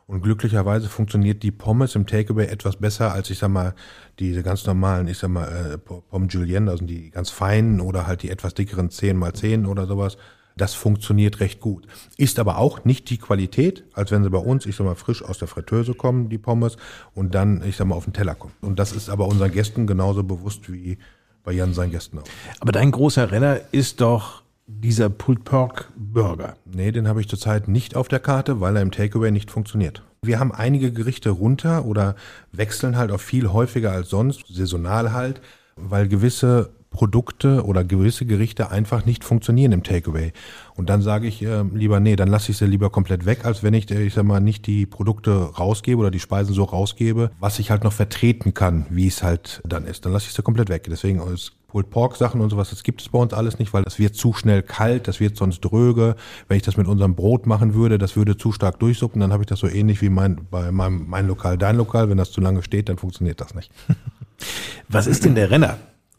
Und 0.06 0.22
glücklicherweise 0.22 0.88
funktioniert 0.88 1.42
die 1.42 1.50
Pommes 1.50 1.96
im 1.96 2.06
Takeaway 2.06 2.46
etwas 2.46 2.76
besser 2.76 3.12
als 3.12 3.28
ich 3.30 3.38
sag 3.38 3.48
mal 3.48 3.74
diese 4.20 4.44
ganz 4.44 4.64
normalen, 4.64 5.08
ich 5.08 5.18
sag 5.18 5.30
mal 5.30 5.48
äh, 5.48 5.78
Pommes 5.78 6.32
Julienne, 6.32 6.70
also 6.70 6.84
die 6.84 7.10
ganz 7.10 7.30
feinen 7.30 7.80
oder 7.80 8.06
halt 8.06 8.22
die 8.22 8.30
etwas 8.30 8.54
dickeren 8.54 8.90
10 8.90 9.16
mal 9.16 9.32
10 9.32 9.66
oder 9.66 9.86
sowas. 9.86 10.16
Das 10.58 10.72
funktioniert 10.72 11.40
recht 11.40 11.60
gut. 11.60 11.86
Ist 12.16 12.38
aber 12.38 12.56
auch 12.56 12.84
nicht 12.84 13.10
die 13.10 13.18
Qualität, 13.18 13.84
als 13.92 14.10
wenn 14.10 14.24
sie 14.24 14.30
bei 14.30 14.38
uns, 14.38 14.64
ich 14.64 14.74
sag 14.74 14.84
mal, 14.84 14.94
frisch 14.94 15.22
aus 15.22 15.38
der 15.38 15.48
Fritteuse 15.48 15.92
kommen, 15.92 16.30
die 16.30 16.38
Pommes, 16.38 16.78
und 17.14 17.34
dann, 17.34 17.62
ich 17.62 17.76
sag 17.76 17.86
mal, 17.86 17.94
auf 17.94 18.04
den 18.04 18.14
Teller 18.14 18.34
kommen. 18.34 18.54
Und 18.62 18.78
das 18.78 18.92
ist 18.92 19.10
aber 19.10 19.26
unseren 19.26 19.52
Gästen 19.52 19.86
genauso 19.86 20.24
bewusst 20.24 20.72
wie 20.72 20.96
bei 21.44 21.52
Jan 21.52 21.74
seinen 21.74 21.90
Gästen 21.90 22.18
auch. 22.18 22.24
Aber 22.60 22.72
dein 22.72 22.90
großer 22.90 23.30
Renner 23.30 23.60
ist 23.70 24.00
doch 24.00 24.42
dieser 24.66 25.10
Pulled 25.10 25.44
Pork 25.44 25.92
Burger. 25.94 26.56
Nee, 26.64 26.90
den 26.90 27.06
habe 27.06 27.20
ich 27.20 27.28
zurzeit 27.28 27.68
nicht 27.68 27.94
auf 27.94 28.08
der 28.08 28.18
Karte, 28.18 28.60
weil 28.60 28.76
er 28.76 28.82
im 28.82 28.90
Takeaway 28.90 29.30
nicht 29.30 29.50
funktioniert. 29.50 30.02
Wir 30.22 30.40
haben 30.40 30.52
einige 30.52 30.90
Gerichte 30.90 31.30
runter 31.30 31.84
oder 31.84 32.16
wechseln 32.50 32.96
halt 32.96 33.12
auch 33.12 33.20
viel 33.20 33.52
häufiger 33.52 33.92
als 33.92 34.08
sonst, 34.08 34.46
saisonal 34.48 35.12
halt, 35.12 35.40
weil 35.76 36.08
gewisse 36.08 36.70
Produkte 36.96 37.64
oder 37.64 37.84
gewisse 37.84 38.24
Gerichte 38.24 38.70
einfach 38.70 39.04
nicht 39.04 39.22
funktionieren 39.22 39.72
im 39.72 39.82
Takeaway. 39.82 40.32
Und 40.74 40.88
dann 40.88 41.02
sage 41.02 41.26
ich 41.26 41.42
äh, 41.42 41.62
lieber, 41.74 42.00
nee, 42.00 42.16
dann 42.16 42.28
lasse 42.28 42.50
ich 42.50 42.56
sie 42.56 42.66
lieber 42.66 42.88
komplett 42.88 43.26
weg, 43.26 43.44
als 43.44 43.62
wenn 43.62 43.74
ich, 43.74 43.90
äh, 43.90 44.02
ich 44.02 44.14
sag 44.14 44.24
mal, 44.24 44.40
nicht 44.40 44.66
die 44.66 44.86
Produkte 44.86 45.30
rausgebe 45.58 46.00
oder 46.00 46.10
die 46.10 46.20
Speisen 46.20 46.54
so 46.54 46.64
rausgebe, 46.64 47.30
was 47.38 47.58
ich 47.58 47.70
halt 47.70 47.84
noch 47.84 47.92
vertreten 47.92 48.54
kann, 48.54 48.86
wie 48.88 49.06
es 49.06 49.22
halt 49.22 49.60
dann 49.64 49.84
ist. 49.84 50.06
Dann 50.06 50.12
lasse 50.12 50.26
ich 50.26 50.32
sie 50.32 50.42
komplett 50.42 50.70
weg. 50.70 50.86
Deswegen 50.88 51.20
ist 51.32 51.52
Pulled 51.68 51.90
Pork 51.90 52.16
Sachen 52.16 52.40
und 52.40 52.48
sowas, 52.48 52.70
das 52.70 52.82
gibt 52.82 53.02
es 53.02 53.10
bei 53.10 53.18
uns 53.18 53.34
alles 53.34 53.58
nicht, 53.58 53.74
weil 53.74 53.82
das 53.82 53.98
wird 53.98 54.14
zu 54.14 54.32
schnell 54.32 54.62
kalt, 54.62 55.08
das 55.08 55.20
wird 55.20 55.36
sonst 55.36 55.60
dröge. 55.60 56.16
Wenn 56.48 56.56
ich 56.56 56.62
das 56.62 56.78
mit 56.78 56.86
unserem 56.86 57.14
Brot 57.14 57.46
machen 57.46 57.74
würde, 57.74 57.98
das 57.98 58.16
würde 58.16 58.38
zu 58.38 58.52
stark 58.52 58.78
durchsuppen, 58.78 59.20
dann 59.20 59.32
habe 59.32 59.42
ich 59.42 59.48
das 59.48 59.58
so 59.58 59.68
ähnlich 59.68 60.00
wie 60.00 60.08
mein, 60.08 60.46
bei 60.50 60.72
meinem, 60.72 61.06
mein 61.06 61.26
Lokal, 61.26 61.58
dein 61.58 61.76
Lokal. 61.76 62.08
Wenn 62.08 62.16
das 62.16 62.32
zu 62.32 62.40
lange 62.40 62.62
steht, 62.62 62.88
dann 62.88 62.96
funktioniert 62.96 63.40
das 63.42 63.54
nicht. 63.54 63.70
Was 64.88 65.06
ist 65.06 65.24
denn 65.24 65.34
der 65.34 65.50
Renner? 65.50 65.76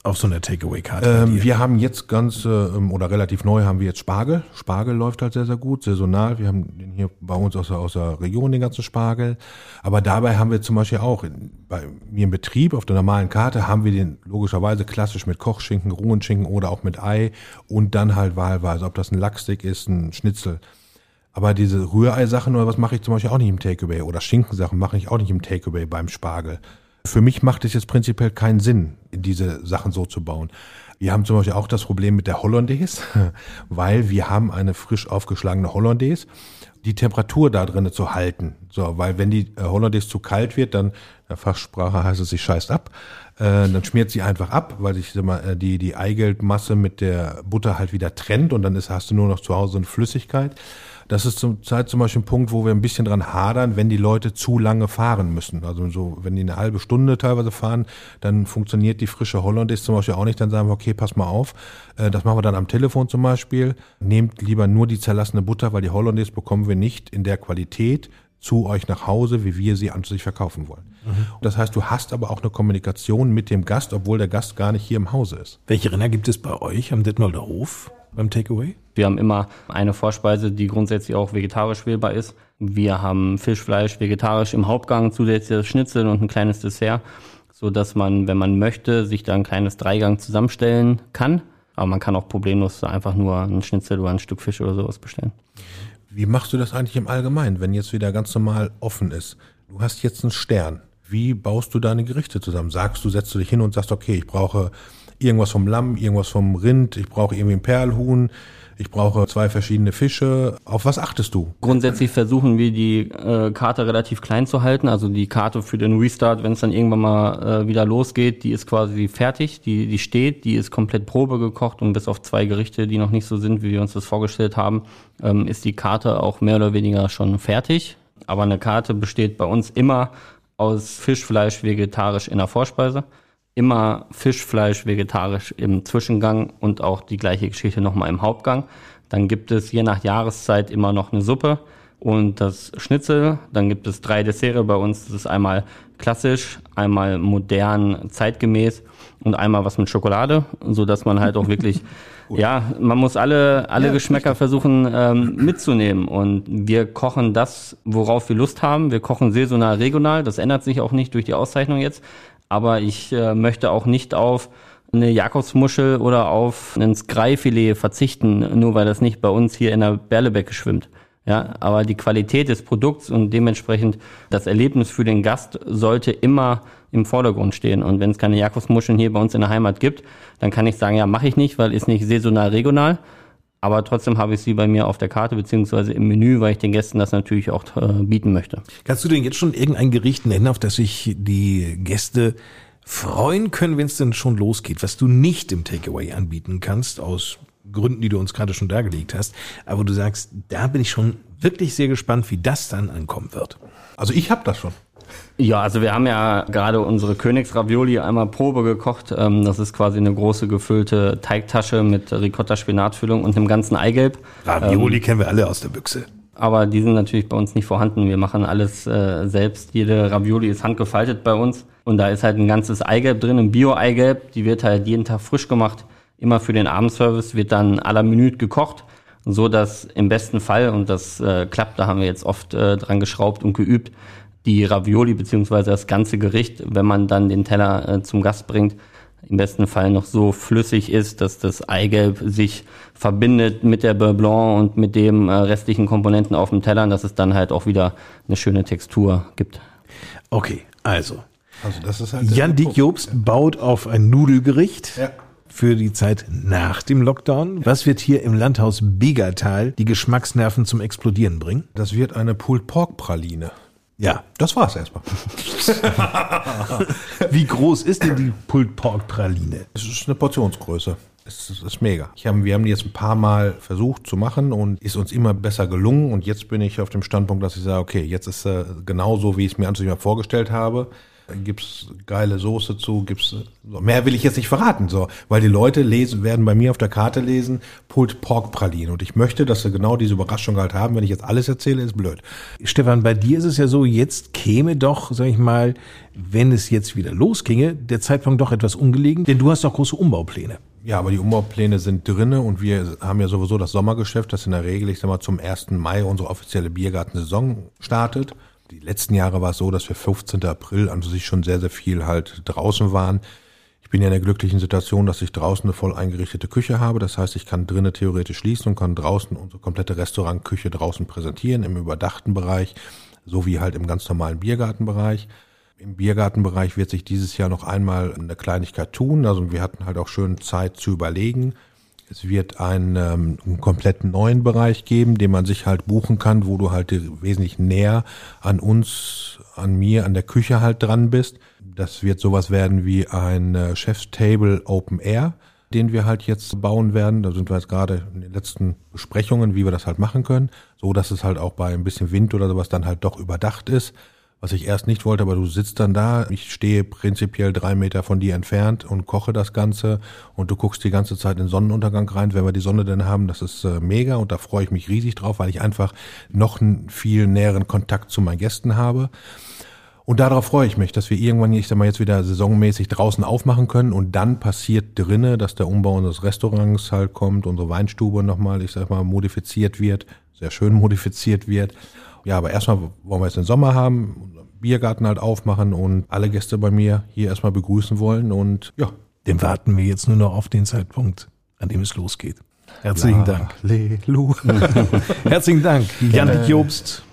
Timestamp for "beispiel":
10.76-11.00, 23.14-23.30, 31.38-31.54, 52.00-52.22, 59.96-60.16, 63.22-63.76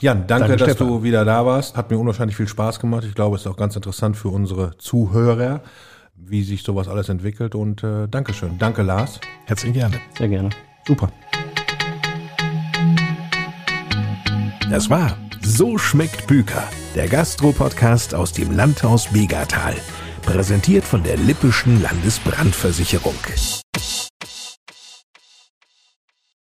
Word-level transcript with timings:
Jan, 0.00 0.26
danke, 0.26 0.48
Danke, 0.48 0.56
dass 0.56 0.70
Stefan. 0.72 0.88
du 0.88 1.02
wieder 1.04 1.24
da 1.24 1.46
warst. 1.46 1.76
Hat 1.76 1.90
mir 1.92 1.98
unwahrscheinlich 1.98 2.36
viel 2.36 2.48
Spaß 2.48 2.80
gemacht. 2.80 3.04
Ich 3.04 3.14
glaube, 3.14 3.36
es 3.36 3.42
ist 3.42 3.46
auch 3.46 3.56
ganz 3.56 3.76
interessant 3.76 4.16
für 4.16 4.28
unsere 4.28 4.76
Zuhörer, 4.78 5.60
wie 6.16 6.42
sich 6.42 6.64
sowas 6.64 6.88
alles 6.88 7.08
entwickelt. 7.08 7.54
Und 7.54 7.84
äh, 7.84 8.08
Dankeschön. 8.08 8.58
Danke, 8.58 8.82
Lars. 8.82 9.20
Herzlich 9.46 9.72
gerne. 9.72 10.00
Sehr 10.18 10.28
gerne. 10.28 10.50
Super. 10.86 11.10
Das 14.70 14.88
war 14.88 15.16
So 15.42 15.76
schmeckt 15.76 16.26
Büker, 16.26 16.68
der 16.94 17.06
Gastro-Podcast 17.06 18.14
aus 18.14 18.32
dem 18.32 18.50
Landhaus 18.50 19.08
Begertal. 19.08 19.74
Präsentiert 20.22 20.84
von 20.84 21.02
der 21.02 21.18
Lippischen 21.18 21.82
Landesbrandversicherung. 21.82 23.14